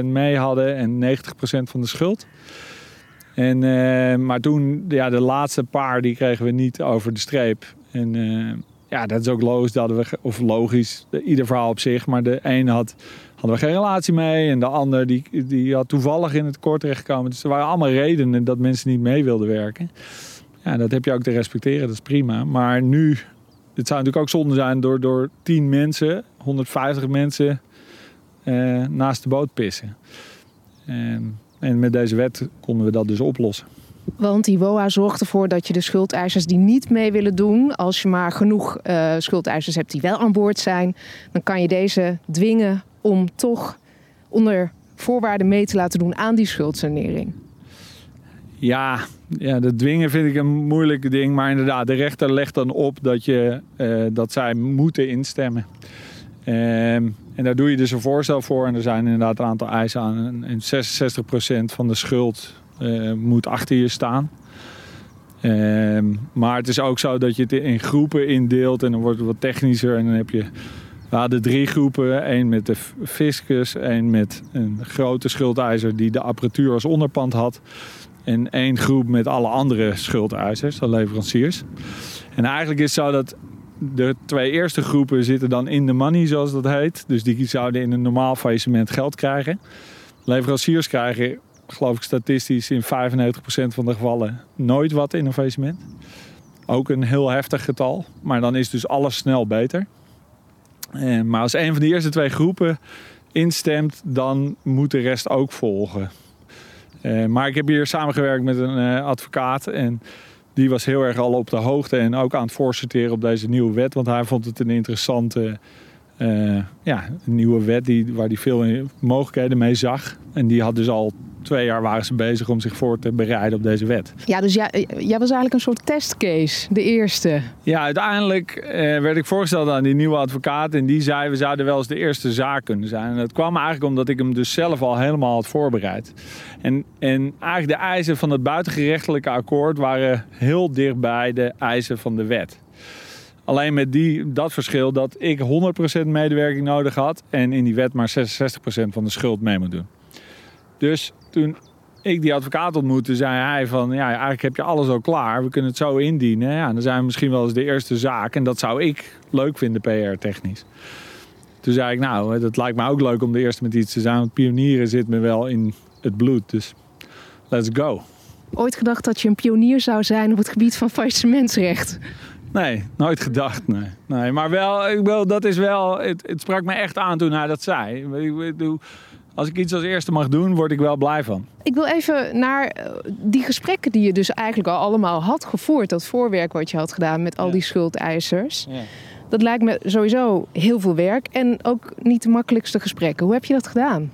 80% 0.02 0.06
mee 0.06 0.38
hadden 0.38 0.76
en 0.76 1.18
90% 1.18 1.20
van 1.64 1.82
de 1.82 1.88
schuld. 1.88 2.26
En, 3.36 3.64
eh, 3.64 4.16
maar 4.16 4.40
toen, 4.40 4.86
ja, 4.88 5.10
de 5.10 5.22
laatste 5.22 5.64
paar, 5.64 6.02
die 6.02 6.16
kregen 6.16 6.46
we 6.46 6.52
niet 6.52 6.82
over 6.82 7.14
de 7.14 7.20
streep. 7.20 7.66
En 7.92 8.16
eh, 8.16 8.60
ja, 8.90 9.06
dat 9.06 9.22
is 9.22 9.28
ook 9.28 9.42
logisch, 9.42 9.72
dat 9.72 9.92
we, 9.92 10.06
of 10.22 10.40
logisch, 10.40 11.08
ieder 11.26 11.46
verhaal 11.46 11.70
op 11.70 11.80
zich. 11.80 12.06
Maar 12.06 12.24
de 12.24 12.40
een 12.44 12.68
had, 12.68 12.96
hadden 13.44 13.60
we 13.60 13.66
geen 13.66 13.76
relatie 13.84 14.14
mee 14.14 14.50
en 14.50 14.60
de 14.60 14.66
ander 14.66 15.08
die, 15.08 15.24
die 15.32 15.76
had 15.76 15.88
toevallig 15.88 16.34
in 16.34 16.46
het 16.46 16.60
kort 16.60 16.82
terechtgekomen. 16.82 17.32
Dus 17.32 17.44
er 17.44 17.50
waren 17.50 17.66
allemaal 17.66 17.90
redenen 17.90 18.44
dat 18.44 18.58
mensen 18.58 18.90
niet 18.90 19.00
mee 19.00 19.24
wilden 19.24 19.48
werken. 19.48 19.92
Ja, 20.64 20.78
dat 20.78 20.92
heb 20.92 21.06
je 21.06 21.14
ook 21.14 21.22
te 21.22 21.32
respecteren, 21.32 21.82
dat 21.82 21.90
is 21.90 22.00
prima. 22.00 22.44
Maar 22.44 22.82
nu, 22.82 23.10
het 23.74 23.88
zou 23.88 24.00
natuurlijk 24.00 24.18
ook 24.18 24.30
zonde 24.30 24.56
zijn 24.56 24.80
door, 24.80 25.00
door 25.00 25.30
10 25.42 25.70
mensen, 25.70 26.24
150 26.38 27.08
mensen 27.08 27.62
eh, 28.44 28.88
naast 28.88 29.24
de 29.24 29.30
boot 29.30 29.54
pissen. 29.54 29.98
En, 30.86 31.40
en 31.60 31.80
met 31.80 31.94
deze 31.94 32.16
wet 32.16 32.50
konden 32.60 32.86
we 32.86 32.92
dat 32.92 33.08
dus 33.08 33.20
oplossen. 33.20 33.68
Want 34.16 34.46
die 34.46 34.60
WOA 34.60 34.90
zorgt 34.90 35.22
ervoor 35.22 35.48
dat 35.48 35.68
je 35.68 35.74
de 35.74 35.82
schuldeisers 35.82 36.46
die 36.46 36.58
niet 36.58 36.90
mee 36.90 37.12
willen 37.12 37.36
doen, 37.36 37.76
als 37.76 38.02
je 38.02 38.08
maar 38.08 38.32
genoeg 38.32 38.78
uh, 38.84 39.16
schuldeisers 39.18 39.76
hebt 39.76 39.92
die 39.92 40.02
wel 40.02 40.18
aan 40.18 40.32
boord 40.32 40.60
zijn, 40.60 40.96
dan 41.32 41.44
kan 41.44 41.62
je 41.62 41.68
deze 41.68 42.18
dwingen 42.32 42.84
om 43.04 43.36
toch 43.36 43.78
onder 44.30 44.72
voorwaarden 44.96 45.48
mee 45.48 45.66
te 45.66 45.76
laten 45.76 46.00
doen 46.00 46.16
aan 46.16 46.36
die 46.36 46.46
schuldsanering. 46.46 47.34
Ja, 48.56 49.00
ja, 49.38 49.60
dat 49.60 49.78
dwingen 49.78 50.10
vind 50.10 50.30
ik 50.30 50.36
een 50.36 50.68
moeilijk 50.68 51.12
ding. 51.12 51.36
Maar 51.36 51.50
inderdaad, 51.52 51.88
de 51.88 51.94
rechter 51.94 52.34
legt 52.34 52.54
dan 52.54 52.70
op 52.70 52.98
dat, 53.02 53.26
je, 53.26 53.62
uh, 53.78 54.06
dat 54.12 54.32
zij 54.32 54.54
moeten 54.54 55.10
instemmen. 55.10 55.66
Ehm, 56.44 57.10
en 57.36 57.44
daar 57.44 57.56
doe 57.56 57.70
je 57.70 57.78
dus 57.78 57.92
een 57.92 58.02
voorstel 58.02 58.42
voor. 58.42 58.68
En 58.68 58.76
er 58.76 58.82
zijn 58.82 59.04
inderdaad 59.04 59.40
een 59.40 59.46
aantal 59.46 59.70
eisen 59.70 60.02
aan. 60.02 60.44
En 60.44 60.62
66% 60.62 61.74
van 61.74 61.88
de 61.88 61.96
schuld 61.96 62.54
uh, 62.82 63.14
moet 63.14 63.48
achter 63.48 63.76
je 63.76 63.88
staan. 63.88 64.30
Ehm, 65.42 66.06
maar 66.34 66.58
het 66.58 66.68
is 66.68 66.80
ook 66.80 67.00
zo 67.00 67.18
dat 67.18 67.36
je 67.36 67.42
het 67.42 67.52
in 67.52 67.80
groepen 67.80 68.28
indeelt. 68.28 68.84
En 68.84 68.92
dan 68.92 69.02
wordt 69.02 69.18
het 69.18 69.28
wat 69.28 69.40
technischer. 69.40 69.98
En 69.98 70.06
dan 70.06 70.14
heb 70.14 70.30
je... 70.30 70.46
We 71.14 71.20
hadden 71.20 71.42
drie 71.42 71.68
groepen. 71.68 72.24
één 72.24 72.50
met 72.50 72.66
de 72.66 72.76
fiscus. 73.04 73.76
één 73.76 74.10
met 74.10 74.44
een 74.52 74.80
grote 74.82 75.30
schuldeiser 75.30 75.96
die 75.96 76.12
de 76.12 76.20
apparatuur 76.20 76.72
als 76.72 76.86
onderpand 76.86 77.34
had. 77.34 77.62
En 78.24 78.50
één 78.50 78.78
groep 78.78 79.08
met 79.08 79.28
alle 79.28 79.48
andere 79.48 79.96
schuldeisers, 79.96 80.80
de 80.80 80.90
leveranciers. 80.90 81.64
En 82.36 82.46
eigenlijk 82.46 82.80
is 82.80 82.96
het 82.96 83.06
zo 83.06 83.12
dat 83.12 83.36
de 83.78 84.16
twee 84.26 84.52
eerste 84.52 84.82
groepen 84.82 85.24
zitten 85.24 85.50
dan 85.50 85.68
in 85.68 85.86
de 85.86 85.94
money, 85.94 86.28
zoals 86.28 86.52
dat 86.52 86.64
heet. 86.64 87.04
Dus 87.08 87.24
die 87.24 87.48
zouden 87.48 87.82
in 87.82 87.92
een 87.92 88.02
normaal 88.02 88.36
faillissement 88.36 88.92
geld 88.92 89.16
krijgen. 89.16 89.60
Leveranciers 90.24 90.88
krijgen, 90.88 91.40
geloof 91.68 91.96
ik 91.96 92.04
statistisch, 92.04 92.72
in 92.72 92.84
95% 92.84 92.86
van 93.68 93.86
de 93.86 93.94
gevallen 93.94 94.42
nooit 94.56 94.92
wat 94.92 95.14
in 95.14 95.26
een 95.26 95.34
faillissement. 95.34 95.80
Ook 96.66 96.90
een 96.90 97.04
heel 97.04 97.30
heftig 97.30 97.64
getal. 97.64 98.06
Maar 98.22 98.42
dan 98.42 98.56
is 98.56 98.70
dus 98.70 98.88
alles 98.88 99.16
snel 99.16 99.48
beter. 99.48 99.88
Maar 101.26 101.42
als 101.42 101.54
een 101.54 101.72
van 101.72 101.82
de 101.82 101.88
eerste 101.88 102.10
twee 102.10 102.30
groepen 102.30 102.80
instemt, 103.32 104.02
dan 104.06 104.56
moet 104.62 104.92
de 104.92 105.00
rest 105.00 105.30
ook 105.30 105.52
volgen. 105.52 106.12
Eh, 107.02 107.26
maar 107.26 107.48
ik 107.48 107.56
heb 107.56 107.68
hier 107.68 107.88
samengewerkt 107.88 108.44
met 108.44 108.58
een 108.58 108.78
uh, 108.78 109.06
advocaat. 109.06 109.68
En 109.68 110.02
die 110.54 110.70
was 110.70 110.86
heel 110.86 111.02
erg 111.02 111.18
al 111.18 111.34
op 111.34 111.50
de 111.50 111.56
hoogte 111.56 111.98
en 111.98 112.16
ook 112.16 112.36
aan 112.36 112.44
het 112.44 112.52
voorsorteren 112.52 113.12
op 113.12 113.22
deze 113.22 113.50
nieuwe 113.50 113.74
wet. 113.74 113.94
Want 113.94 114.08
hij 114.08 114.24
vond 114.24 114.46
het 114.46 114.60
een 114.60 114.70
interessante 114.70 115.60
uh, 116.18 116.64
ja, 116.84 117.04
een 117.26 117.36
nieuwe 117.36 117.64
wet 117.64 117.86
die, 117.86 118.14
waar 118.14 118.28
hij 118.28 118.38
veel 118.38 118.88
mogelijkheden 119.00 119.58
mee 119.58 119.76
zag. 119.76 120.16
En 120.34 120.48
die 120.48 120.62
had 120.62 120.76
dus 120.76 120.90
al 120.90 121.12
twee 121.44 121.66
jaar 121.66 121.82
waren 121.82 122.06
ze 122.06 122.14
bezig 122.14 122.50
om 122.50 122.60
zich 122.60 122.76
voor 122.76 123.00
te 123.00 123.12
bereiden 123.12 123.58
op 123.58 123.64
deze 123.64 123.86
wet. 123.86 124.14
Ja, 124.26 124.42
dus 124.42 124.54
jij, 124.54 124.88
jij 124.98 125.20
was 125.20 125.32
eigenlijk 125.32 125.54
een 125.54 125.60
soort 125.60 125.86
testcase, 125.86 126.74
de 126.74 126.84
eerste. 126.84 127.42
Ja, 127.64 127.82
uiteindelijk 127.82 128.52
eh, 128.52 129.00
werd 129.00 129.18
ik 129.18 129.26
voorgesteld 129.26 129.70
aan 129.70 129.84
die 129.84 129.96
nieuwe 129.96 130.16
advocaat. 130.16 130.74
En 130.74 130.86
die 130.86 131.02
zei, 131.02 131.30
we 131.30 131.36
zouden 131.36 131.66
wel 131.66 131.78
eens 131.78 131.88
de 131.88 131.96
eerste 131.96 132.32
zaak 132.32 132.66
kunnen 132.66 132.88
zijn. 132.88 133.12
En 133.12 133.18
dat 133.18 133.34
kwam 133.34 133.56
eigenlijk 133.56 133.86
omdat 133.86 134.10
ik 134.10 134.18
hem 134.18 134.34
dus 134.34 134.54
zelf 134.54 134.82
al 134.82 134.98
helemaal 134.98 135.34
had 135.34 135.48
voorbereid. 135.48 136.14
En, 136.62 136.84
en 137.00 137.34
eigenlijk 137.40 137.80
de 137.80 137.86
eisen 137.86 138.18
van 138.18 138.30
het 138.30 138.44
buitengerechtelijke 138.44 139.30
akkoord 139.30 139.78
waren 139.78 140.26
heel 140.30 140.72
dichtbij 140.72 141.34
de 141.34 141.54
eisen 141.60 141.98
van 141.98 142.16
de 142.16 142.26
wet. 142.26 142.62
Alleen 143.46 143.74
met 143.74 143.92
die, 143.92 144.34
dat 144.34 144.54
verschil 144.54 144.92
dat 144.92 145.16
ik 145.20 145.40
100% 145.40 146.06
medewerking 146.06 146.66
nodig 146.66 146.96
had 146.96 147.24
en 147.30 147.54
in 147.54 147.64
die 147.64 147.76
wet 147.76 147.94
maar 147.94 148.10
66% 148.10 148.14
van 148.90 149.04
de 149.04 149.10
schuld 149.10 149.42
mee 149.42 149.60
moet 149.60 149.72
doen. 149.72 149.86
Dus 150.78 151.14
toen 151.30 151.56
ik 152.02 152.22
die 152.22 152.34
advocaat 152.34 152.76
ontmoette, 152.76 153.16
zei 153.16 153.36
hij 153.36 153.68
van 153.68 153.92
ja, 153.92 154.08
eigenlijk 154.08 154.42
heb 154.42 154.56
je 154.56 154.62
alles 154.62 154.88
al 154.88 155.02
klaar. 155.02 155.44
We 155.44 155.50
kunnen 155.50 155.70
het 155.70 155.80
zo 155.80 155.98
indienen. 155.98 156.52
Ja, 156.52 156.74
dan 156.74 156.82
zijn 156.82 156.98
we 156.98 157.04
misschien 157.04 157.32
wel 157.32 157.44
eens 157.44 157.54
de 157.54 157.64
eerste 157.64 157.98
zaak. 157.98 158.36
En 158.36 158.44
dat 158.44 158.60
zou 158.60 158.84
ik 158.84 159.18
leuk 159.30 159.58
vinden, 159.58 159.82
PR-technisch. 159.82 160.66
Toen 161.60 161.74
zei 161.74 161.94
ik, 161.94 162.00
nou, 162.00 162.40
dat 162.40 162.58
lijkt 162.58 162.78
me 162.78 162.90
ook 162.90 163.02
leuk 163.02 163.24
om 163.24 163.32
de 163.32 163.40
eerste 163.40 163.64
met 163.64 163.74
iets 163.74 163.94
te 163.94 164.02
zijn. 164.02 164.18
Want 164.18 164.34
pionieren 164.34 164.88
zit 164.88 165.08
me 165.08 165.20
wel 165.20 165.48
in 165.48 165.74
het 166.02 166.18
bloed. 166.18 166.50
Dus 166.50 166.74
let's 167.50 167.70
go. 167.74 168.02
Ooit 168.54 168.76
gedacht 168.76 169.04
dat 169.04 169.22
je 169.22 169.28
een 169.28 169.36
pionier 169.36 169.82
zou 169.82 170.04
zijn 170.04 170.32
op 170.32 170.38
het 170.38 170.50
gebied 170.50 170.78
van 170.78 170.90
faillissementsrecht? 170.90 172.00
Nee, 172.54 172.84
nooit 172.98 173.20
gedacht. 173.20 173.68
Nee. 173.68 173.90
nee 174.06 174.32
maar 174.32 174.50
wel, 174.50 174.90
ik 174.90 175.06
wil, 175.06 175.28
dat 175.28 175.46
is 175.46 175.58
wel, 175.58 176.00
het, 176.00 176.24
het 176.28 176.42
sprak 176.42 176.64
me 176.64 176.74
echt 176.74 176.98
aan 176.98 177.18
toen 177.18 177.32
hij 177.32 177.48
dat 177.48 177.62
zei. 177.62 178.08
Als 179.36 179.48
ik 179.48 179.58
iets 179.58 179.74
als 179.74 179.84
eerste 179.84 180.12
mag 180.12 180.28
doen, 180.28 180.56
word 180.56 180.72
ik 180.72 180.80
wel 180.80 180.96
blij 180.96 181.24
van. 181.24 181.46
Ik 181.64 181.74
wil 181.74 181.86
even 181.86 182.40
naar 182.40 182.68
eh, 182.68 182.92
die 183.08 183.44
gesprekken 183.44 183.92
die 183.92 184.02
je 184.02 184.14
dus 184.14 184.30
eigenlijk 184.30 184.70
al 184.70 184.78
allemaal 184.78 185.24
had 185.24 185.46
gevoerd. 185.46 185.90
Dat 185.90 186.06
voorwerk 186.06 186.54
wat 186.54 186.72
je 186.72 186.78
had 186.78 186.94
gedaan 186.94 187.24
met 187.24 187.38
al 187.38 187.52
die 187.52 187.62
schuldeisers. 187.62 188.66
Ja. 188.70 188.82
Dat 189.30 189.42
lijkt 189.42 189.64
me 189.64 189.80
sowieso 189.86 190.48
heel 190.52 190.80
veel 190.80 190.96
werk 190.96 191.28
en 191.32 191.60
ook 191.62 191.94
niet 192.02 192.24
de 192.24 192.30
makkelijkste 192.30 192.80
gesprekken. 192.80 193.26
Hoe 193.26 193.36
heb 193.36 193.46
je 193.46 193.54
dat 193.54 193.68
gedaan? 193.68 194.12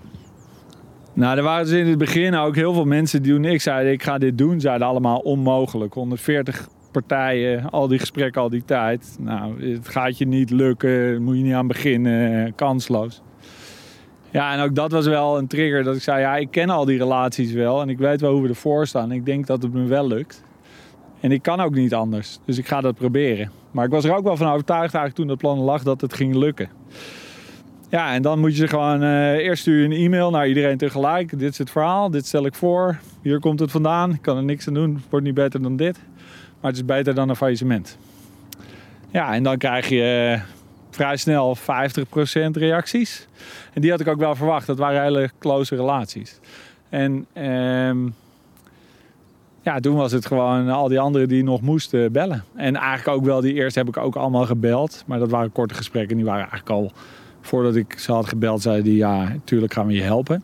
Nou, 1.13 1.38
er 1.38 1.43
waren 1.43 1.65
dus 1.65 1.73
in 1.73 1.88
het 1.88 1.97
begin 1.97 2.36
ook 2.36 2.56
heel 2.56 2.73
veel 2.73 2.86
mensen 2.86 3.21
die 3.21 3.34
toen 3.34 3.45
ik 3.45 3.62
zei 3.62 3.91
ik 3.91 4.04
ga 4.04 4.17
dit 4.17 4.38
doen, 4.38 4.60
zeiden 4.60 4.88
allemaal 4.88 5.19
onmogelijk. 5.19 5.93
140 5.93 6.67
partijen, 6.91 7.69
al 7.69 7.88
die 7.88 7.99
gesprekken, 7.99 8.41
al 8.41 8.49
die 8.49 8.65
tijd. 8.65 9.17
Nou, 9.19 9.71
het 9.73 9.88
gaat 9.88 10.17
je 10.17 10.28
niet 10.28 10.49
lukken, 10.49 11.21
moet 11.21 11.38
je 11.38 11.43
niet 11.43 11.54
aan 11.54 11.67
beginnen, 11.67 12.56
kansloos. 12.56 13.21
Ja, 14.32 14.54
en 14.54 14.60
ook 14.60 14.75
dat 14.75 14.91
was 14.91 15.06
wel 15.08 15.38
een 15.38 15.47
trigger 15.47 15.84
dat 15.84 15.95
ik 15.95 16.02
zei, 16.02 16.19
ja, 16.19 16.36
ik 16.36 16.52
ken 16.52 16.69
al 16.69 16.86
die 16.86 16.97
relaties 16.97 17.52
wel 17.52 17.82
en 17.82 17.89
ik 17.89 17.97
weet 17.97 18.21
wel 18.21 18.32
hoe 18.32 18.41
we 18.41 18.47
ervoor 18.47 18.88
staan. 18.88 19.12
Ik 19.12 19.25
denk 19.25 19.47
dat 19.47 19.62
het 19.62 19.73
me 19.73 19.86
wel 19.86 20.08
lukt. 20.08 20.43
En 21.19 21.32
ik 21.32 21.41
kan 21.41 21.60
ook 21.60 21.73
niet 21.73 21.93
anders, 21.93 22.39
dus 22.45 22.58
ik 22.58 22.67
ga 22.67 22.82
dat 22.82 22.95
proberen. 22.95 23.52
Maar 23.71 23.86
ik 23.86 23.91
was 23.91 24.04
er 24.04 24.15
ook 24.15 24.23
wel 24.23 24.38
van 24.38 24.47
overtuigd 24.47 24.93
eigenlijk 24.93 25.15
toen 25.15 25.28
dat 25.28 25.38
plan 25.38 25.60
lag 25.60 25.84
dat 25.84 26.02
het 26.02 26.13
ging 26.13 26.36
lukken. 26.36 26.69
Ja, 27.89 28.13
en 28.13 28.21
dan 28.21 28.39
moet 28.39 28.58
je 28.58 28.67
gewoon 28.67 29.04
uh, 29.04 29.32
eerst 29.32 29.62
stuur 29.62 29.80
je 29.80 29.86
een 29.86 30.06
e-mail 30.06 30.32
naar 30.32 30.47
iedereen 30.47 30.78
tegelijk. 30.78 31.39
Dit 31.39 31.52
is 31.52 31.58
het 31.58 31.69
verhaal, 31.69 32.10
dit 32.10 32.25
stel 32.25 32.45
ik 32.45 32.56
voor. 32.56 32.99
Hier 33.21 33.39
komt 33.39 33.60
het 33.60 33.71
vandaan. 33.71 34.13
Ik 34.13 34.21
kan 34.21 34.38
er 34.38 34.43
niks 34.43 34.67
aan 34.67 34.73
doen. 34.73 34.93
Het 34.93 35.10
wordt 35.10 35.25
niet 35.25 35.36
beter 35.36 35.62
dan 35.62 35.75
dit. 35.75 35.99
Maar 36.60 36.72
het 36.72 36.80
is 36.80 36.86
beter 36.86 37.15
dan 37.15 37.30
een 37.30 37.36
faillissement. 37.36 37.98
Ja, 39.12 39.34
en 39.34 39.43
dan 39.43 39.58
krijg 39.58 39.89
je 39.89 40.32
eh, 40.34 40.41
vrij 40.89 41.17
snel 41.17 41.58
50% 41.58 41.62
reacties. 42.52 43.28
En 43.74 43.82
die 43.82 43.91
had 43.91 44.00
ik 44.00 44.08
ook 44.08 44.19
wel 44.19 44.36
verwacht. 44.36 44.67
Dat 44.67 44.78
waren 44.78 45.04
hele 45.04 45.30
close 45.39 45.76
relaties. 45.76 46.39
En 46.89 47.26
ehm, 47.34 48.08
ja, 49.62 49.80
toen 49.80 49.95
was 49.95 50.12
het 50.12 50.26
gewoon 50.26 50.69
al 50.69 50.88
die 50.88 51.00
anderen 51.00 51.28
die 51.28 51.43
nog 51.43 51.62
moesten 51.62 52.12
bellen. 52.12 52.43
En 52.56 52.76
eigenlijk 52.76 53.17
ook 53.17 53.26
wel 53.26 53.41
die 53.41 53.54
eerste 53.54 53.80
heb 53.80 53.88
ik 53.88 53.98
ook 53.98 54.15
allemaal 54.15 54.45
gebeld. 54.45 55.04
Maar 55.06 55.19
dat 55.19 55.30
waren 55.30 55.52
korte 55.52 55.74
gesprekken. 55.74 56.15
Die 56.15 56.26
waren 56.26 56.50
eigenlijk 56.50 56.69
al, 56.69 56.91
voordat 57.41 57.76
ik 57.76 58.00
ze 58.00 58.12
had 58.12 58.28
gebeld, 58.28 58.62
zeiden 58.62 58.84
die 58.84 58.95
ja, 58.95 59.24
natuurlijk 59.24 59.74
gaan 59.74 59.88
we 59.88 59.93
je 59.93 60.02
helpen. 60.02 60.43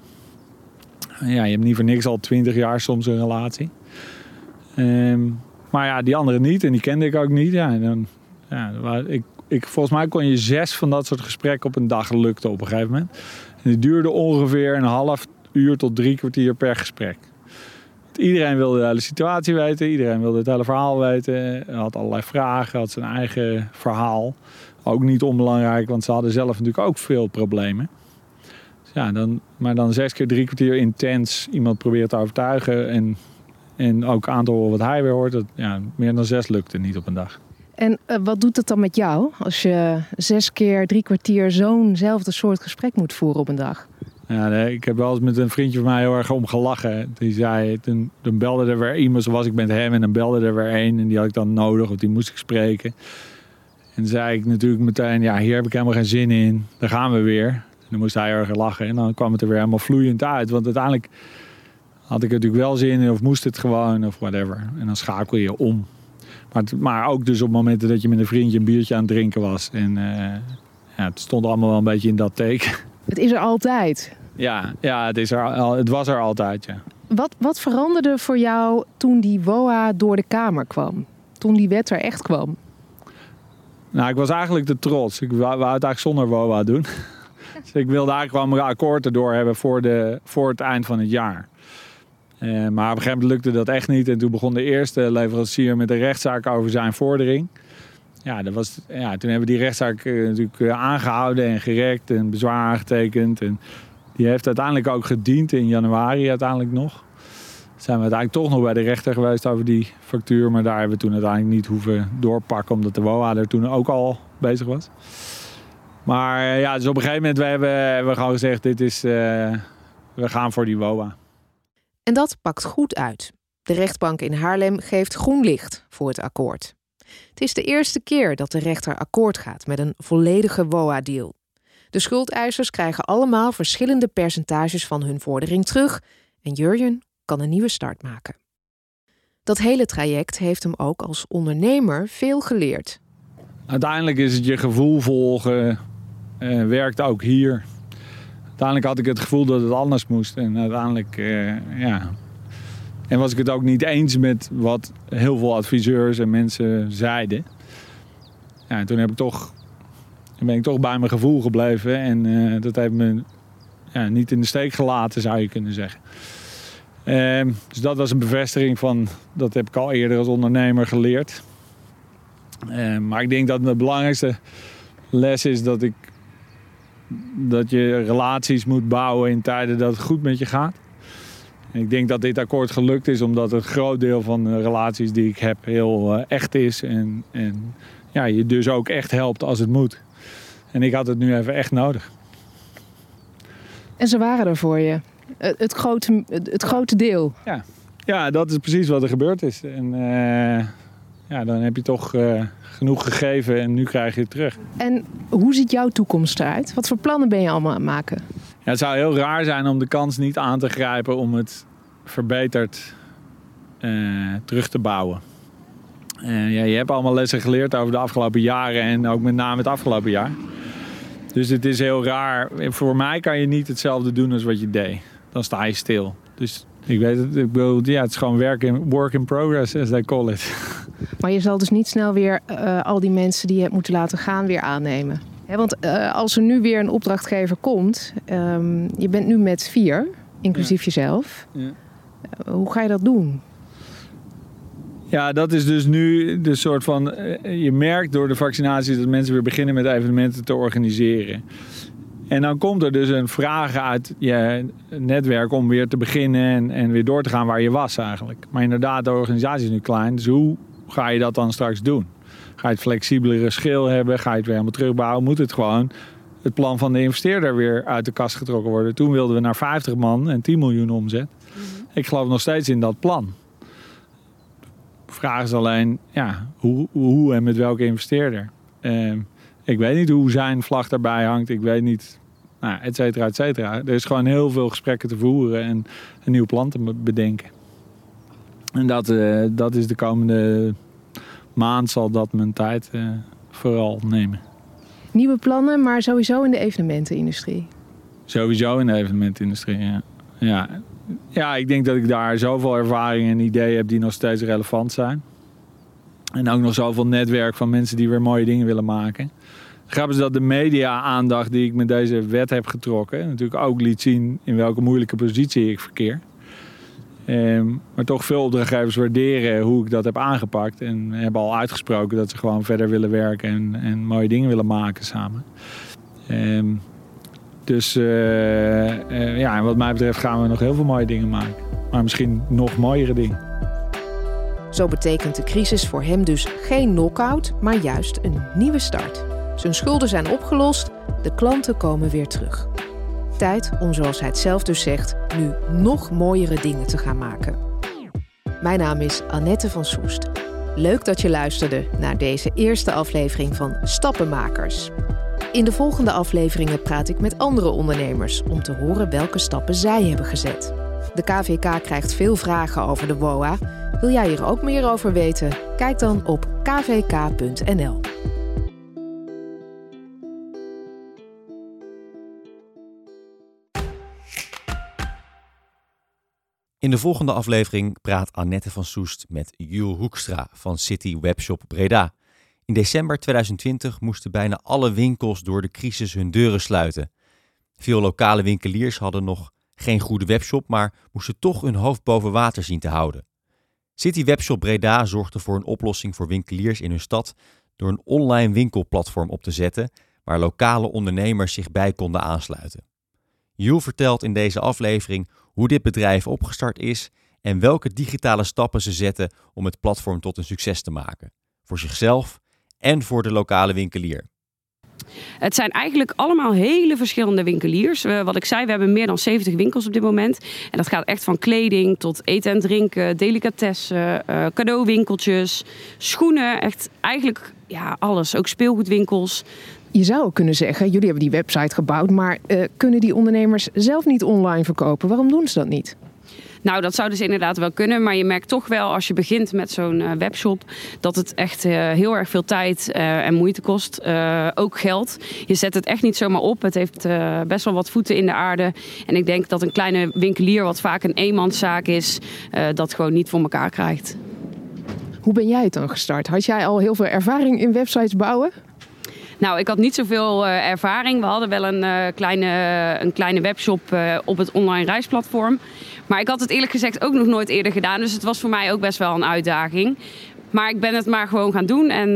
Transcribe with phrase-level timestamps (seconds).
[1.19, 3.69] Ja, je hebt niet voor niks al 20 jaar soms een relatie.
[4.77, 5.39] Um,
[5.75, 7.51] maar ja, die anderen niet en die kende ik ook niet.
[7.51, 8.07] Ja, dan,
[8.49, 8.71] ja,
[9.07, 12.49] ik, ik, volgens mij kon je zes van dat soort gesprekken op een dag lukte
[12.49, 13.09] op een gegeven moment.
[13.55, 17.17] En die duurde ongeveer een half uur tot drie kwartier per gesprek.
[18.15, 21.63] Iedereen wilde de hele situatie weten, iedereen wilde het hele verhaal weten.
[21.75, 24.35] Had allerlei vragen, had zijn eigen verhaal.
[24.83, 27.89] Ook niet onbelangrijk, want ze hadden zelf natuurlijk ook veel problemen.
[28.83, 32.89] Dus ja, dan, maar dan zes keer drie kwartier intens iemand proberen te overtuigen.
[32.89, 33.17] En
[33.75, 35.31] en ook aan te horen wat hij weer hoort.
[35.31, 37.39] Dat, ja, meer dan zes lukte niet op een dag.
[37.75, 42.31] En uh, wat doet het dan met jou als je zes keer drie kwartier zo'nzelfde
[42.31, 43.87] soort gesprek moet voeren op een dag?
[44.27, 47.15] Ja, nee, ik heb wel eens met een vriendje van mij heel erg om gelachen.
[47.17, 50.45] Die zei, toen, toen belde er weer iemand, zoals ik met hem, en dan belde
[50.45, 50.99] er weer één.
[50.99, 52.93] En die had ik dan nodig, of die moest ik spreken.
[53.95, 56.65] En zei ik natuurlijk meteen, ja, hier heb ik helemaal geen zin in.
[56.77, 57.47] Daar gaan we weer.
[57.47, 58.87] En dan moest hij erg lachen.
[58.87, 60.49] En dan kwam het er weer helemaal vloeiend uit.
[60.49, 61.09] Want uiteindelijk
[62.05, 64.69] had ik er natuurlijk wel zin in, of moest het gewoon, of whatever.
[64.79, 65.85] En dan schakel je om.
[66.53, 69.09] Maar, maar ook dus op momenten dat je met een vriendje een biertje aan het
[69.09, 69.69] drinken was.
[69.73, 70.03] En uh,
[70.97, 72.71] ja, het stond allemaal wel een beetje in dat teken.
[73.05, 74.15] Het is er altijd.
[74.35, 76.81] Ja, ja het, is er, het was er altijd, ja.
[77.07, 81.05] Wat, wat veranderde voor jou toen die WOA door de Kamer kwam?
[81.37, 82.55] Toen die wet er echt kwam?
[83.89, 85.21] Nou, ik was eigenlijk te trots.
[85.21, 86.81] Ik wou, wou het eigenlijk zonder WOA doen.
[87.63, 90.99] dus ik wilde eigenlijk wel mijn akkoord erdoor hebben voor, de, voor het eind van
[90.99, 91.47] het jaar.
[92.45, 94.07] Uh, maar op een gegeven moment lukte dat echt niet.
[94.07, 97.47] En toen begon de eerste leverancier met een rechtszaak over zijn vordering.
[98.23, 102.11] Ja, dat was, ja toen hebben we die rechtszaak uh, natuurlijk uh, aangehouden en gerekt
[102.11, 103.41] en bezwaar aangetekend.
[103.41, 103.59] En
[104.15, 107.03] die heeft uiteindelijk ook gediend in januari uiteindelijk nog.
[107.75, 110.51] Zijn we uiteindelijk toch nog bij de rechter geweest over die factuur.
[110.51, 112.75] Maar daar hebben we toen uiteindelijk niet hoeven doorpakken.
[112.75, 114.89] Omdat de WOA er toen ook al bezig was.
[116.03, 118.63] Maar ja, dus op een gegeven moment we hebben, hebben we gewoon gezegd...
[118.63, 119.59] Dit is, we
[120.15, 121.15] gaan voor die WOA.
[122.05, 123.31] En dat pakt goed uit.
[123.63, 126.75] De rechtbank in Haarlem geeft groen licht voor het akkoord.
[127.29, 131.33] Het is de eerste keer dat de rechter akkoord gaat met een volledige WOA-deal.
[131.89, 136.01] De schuldeisers krijgen allemaal verschillende percentages van hun vordering terug
[136.41, 138.35] en Jurjen kan een nieuwe start maken.
[139.43, 142.99] Dat hele traject heeft hem ook als ondernemer veel geleerd.
[143.65, 145.79] Uiteindelijk is het je gevoel volgen,
[146.39, 147.65] uh, werkt ook hier.
[148.55, 150.37] Uiteindelijk had ik het gevoel dat het anders moest.
[150.37, 152.11] En uiteindelijk, uh, ja.
[153.07, 157.45] En was ik het ook niet eens met wat heel veel adviseurs en mensen zeiden.
[158.69, 159.53] Ja, en toen heb ik toch,
[160.39, 161.97] ben ik toch bij mijn gevoel gebleven.
[161.97, 163.23] En uh, dat heeft me
[163.91, 165.99] ja, niet in de steek gelaten, zou je kunnen zeggen.
[167.03, 171.43] Uh, dus dat was een bevestiging van, dat heb ik al eerder als ondernemer geleerd.
[172.69, 174.35] Uh, maar ik denk dat de belangrijkste
[175.09, 175.93] les is dat ik
[177.35, 180.75] dat je relaties moet bouwen in tijden dat het goed met je gaat.
[181.71, 185.11] En ik denk dat dit akkoord gelukt is omdat een groot deel van de relaties
[185.11, 186.83] die ik heb heel uh, echt is.
[186.83, 187.73] En, en
[188.11, 190.01] ja, je dus ook echt helpt als het moet.
[190.71, 192.11] En ik had het nu even echt nodig.
[193.97, 194.99] En ze waren er voor je.
[195.37, 197.33] Het, het grote, het, het, grote deel.
[197.45, 197.63] Ja.
[197.97, 199.63] ja, dat is precies wat er gebeurd is.
[199.63, 200.65] En uh,
[201.27, 204.57] ja, dan heb je toch uh, genoeg gegeven en nu krijg je het terug.
[204.77, 206.73] En hoe ziet jouw toekomst eruit?
[206.73, 208.17] Wat voor plannen ben je allemaal aan het maken?
[208.63, 211.65] Ja, het zou heel raar zijn om de kans niet aan te grijpen om het
[212.03, 212.95] verbeterd
[213.81, 215.19] uh, terug te bouwen.
[216.23, 219.57] Uh, ja, je hebt allemaal lessen geleerd over de afgelopen jaren en ook met name
[219.57, 220.31] het afgelopen jaar.
[221.33, 222.49] Dus het is heel raar.
[222.57, 225.01] Voor mij kan je niet hetzelfde doen als wat je deed.
[225.31, 226.15] Dan sta je stil.
[226.35, 229.75] Dus ik weet het, ik bedoel, ja, het is gewoon work in, work in progress,
[229.75, 230.73] as they call it.
[231.19, 233.93] Maar je zal dus niet snel weer uh, al die mensen die je hebt moeten
[233.93, 235.21] laten gaan weer aannemen.
[235.45, 239.67] He, want uh, als er nu weer een opdrachtgever komt, um, je bent nu met
[239.67, 240.07] vier,
[240.41, 240.85] inclusief ja.
[240.85, 241.47] jezelf.
[241.51, 241.61] Ja.
[241.61, 243.41] Uh, hoe ga je dat doen?
[245.07, 247.13] Ja, dat is dus nu de soort van.
[247.41, 251.43] Je merkt door de vaccinatie dat mensen weer beginnen met evenementen te organiseren.
[252.27, 256.71] En dan komt er dus een vraag uit je netwerk om weer te beginnen en,
[256.71, 258.45] en weer door te gaan waar je was eigenlijk.
[258.49, 260.15] Maar inderdaad, de organisatie is nu klein.
[260.15, 260.55] Dus hoe
[260.87, 262.07] ga je dat dan straks doen?
[262.55, 264.19] Ga je het flexibelere schil hebben?
[264.19, 265.23] Ga je het weer helemaal terugbouwen?
[265.23, 265.91] Moet het gewoon
[266.41, 268.95] het plan van de investeerder weer uit de kast getrokken worden?
[268.95, 271.27] Toen wilden we naar 50 man en 10 miljoen omzet.
[271.27, 271.87] Mm-hmm.
[271.93, 273.33] Ik geloof nog steeds in dat plan.
[275.05, 278.49] De vraag is alleen, ja, hoe, hoe en met welke investeerder?
[278.81, 279.13] Uh,
[279.63, 281.49] ik weet niet hoe zijn vlag daarbij hangt.
[281.49, 282.19] Ik weet niet,
[282.59, 283.73] nou, et cetera, et cetera.
[283.73, 285.85] Er is gewoon heel veel gesprekken te voeren en
[286.23, 287.54] een nieuw plan te bedenken.
[288.75, 290.73] En dat, uh, dat is de komende
[291.53, 293.09] maand zal dat mijn tijd uh,
[293.49, 294.39] vooral nemen.
[295.11, 297.67] Nieuwe plannen, maar sowieso in de evenementenindustrie?
[298.25, 300.01] Sowieso in de evenementenindustrie, ja.
[300.37, 300.69] Ja,
[301.29, 304.91] ja ik denk dat ik daar zoveel ervaring en ideeën heb die nog steeds relevant
[304.91, 305.21] zijn.
[306.33, 309.31] En ook nog zoveel netwerk van mensen die weer mooie dingen willen maken.
[309.87, 313.27] Grappig is dat de media-aandacht die ik met deze wet heb getrokken...
[313.27, 316.19] natuurlijk ook liet zien in welke moeilijke positie ik verkeer.
[317.29, 320.81] Um, maar toch veel opdrachtgevers waarderen hoe ik dat heb aangepakt.
[320.81, 324.65] En hebben al uitgesproken dat ze gewoon verder willen werken en, en mooie dingen willen
[324.65, 325.43] maken samen.
[326.31, 326.81] Um,
[327.63, 328.03] dus uh,
[329.09, 331.55] uh, ja, wat mij betreft gaan we nog heel veel mooie dingen maken.
[331.91, 333.39] Maar misschien nog mooiere dingen.
[334.71, 339.25] Zo betekent de crisis voor hem dus geen knock-out, maar juist een nieuwe start.
[339.55, 340.89] Zijn schulden zijn opgelost,
[341.23, 342.67] de klanten komen weer terug.
[343.37, 347.57] Tijd om, zoals hij het zelf dus zegt, nu nog mooiere dingen te gaan maken.
[348.61, 350.29] Mijn naam is Annette van Soest.
[350.75, 354.89] Leuk dat je luisterde naar deze eerste aflevering van Stappenmakers.
[355.51, 360.03] In de volgende afleveringen praat ik met andere ondernemers om te horen welke stappen zij
[360.03, 360.73] hebben gezet.
[361.13, 363.57] De KVK krijgt veel vragen over de WOA.
[364.01, 365.51] Wil jij hier ook meer over weten?
[365.77, 367.99] Kijk dan op kvk.nl.
[376.85, 382.13] In de volgende aflevering praat Annette van Soest met Jules Hoekstra van City Webshop Breda.
[382.65, 387.11] In december 2020 moesten bijna alle winkels door de crisis hun deuren sluiten.
[387.75, 392.63] Veel lokale winkeliers hadden nog geen goede webshop, maar moesten toch hun hoofd boven water
[392.63, 393.27] zien te houden.
[393.95, 397.33] City Webshop Breda zorgde voor een oplossing voor winkeliers in hun stad
[397.75, 399.89] door een online winkelplatform op te zetten
[400.23, 402.83] waar lokale ondernemers zich bij konden aansluiten.
[403.55, 407.09] Jules vertelt in deze aflevering hoe dit bedrijf opgestart is
[407.41, 411.33] en welke digitale stappen ze zetten om het platform tot een succes te maken.
[411.63, 412.39] Voor zichzelf
[412.77, 414.27] en voor de lokale winkelier.
[415.39, 418.03] Het zijn eigenlijk allemaal hele verschillende winkeliers.
[418.03, 420.39] wat ik zei, we hebben meer dan 70 winkels op dit moment.
[420.71, 425.63] En dat gaat echt van kleding tot eten en drinken, delicatessen, uh, cadeauwinkeltjes,
[425.97, 426.61] schoenen.
[426.61, 428.35] Echt eigenlijk ja, alles.
[428.35, 429.43] Ook speelgoedwinkels.
[429.97, 433.67] Je zou ook kunnen zeggen, jullie hebben die website gebouwd, maar uh, kunnen die ondernemers
[433.73, 435.07] zelf niet online verkopen?
[435.07, 435.95] Waarom doen ze dat niet?
[436.61, 438.03] Nou, dat zou dus inderdaad wel kunnen.
[438.03, 440.63] Maar je merkt toch wel als je begint met zo'n uh, webshop
[440.99, 444.01] dat het echt uh, heel erg veel tijd uh, en moeite kost.
[444.55, 445.17] ook geld.
[445.45, 446.61] Je zet het echt niet zomaar op.
[446.61, 447.07] Het heeft
[447.47, 448.73] best wel wat voeten in de aarde.
[449.05, 452.19] En ik denk dat een kleine winkelier, wat vaak een eenmanszaak is,
[452.73, 454.17] dat gewoon niet voor elkaar krijgt.
[455.21, 456.27] Hoe ben jij het dan gestart?
[456.27, 458.51] Had jij al heel veel ervaring in websites bouwen?
[459.37, 461.19] Nou, ik had niet zoveel uh, ervaring.
[461.19, 462.47] We hadden wel een, uh, kleine,
[462.99, 465.59] een kleine webshop uh, op het online reisplatform.
[466.07, 467.99] Maar ik had het eerlijk gezegd ook nog nooit eerder gedaan.
[467.99, 469.97] Dus het was voor mij ook best wel een uitdaging.
[470.49, 471.89] Maar ik ben het maar gewoon gaan doen.
[471.89, 472.11] En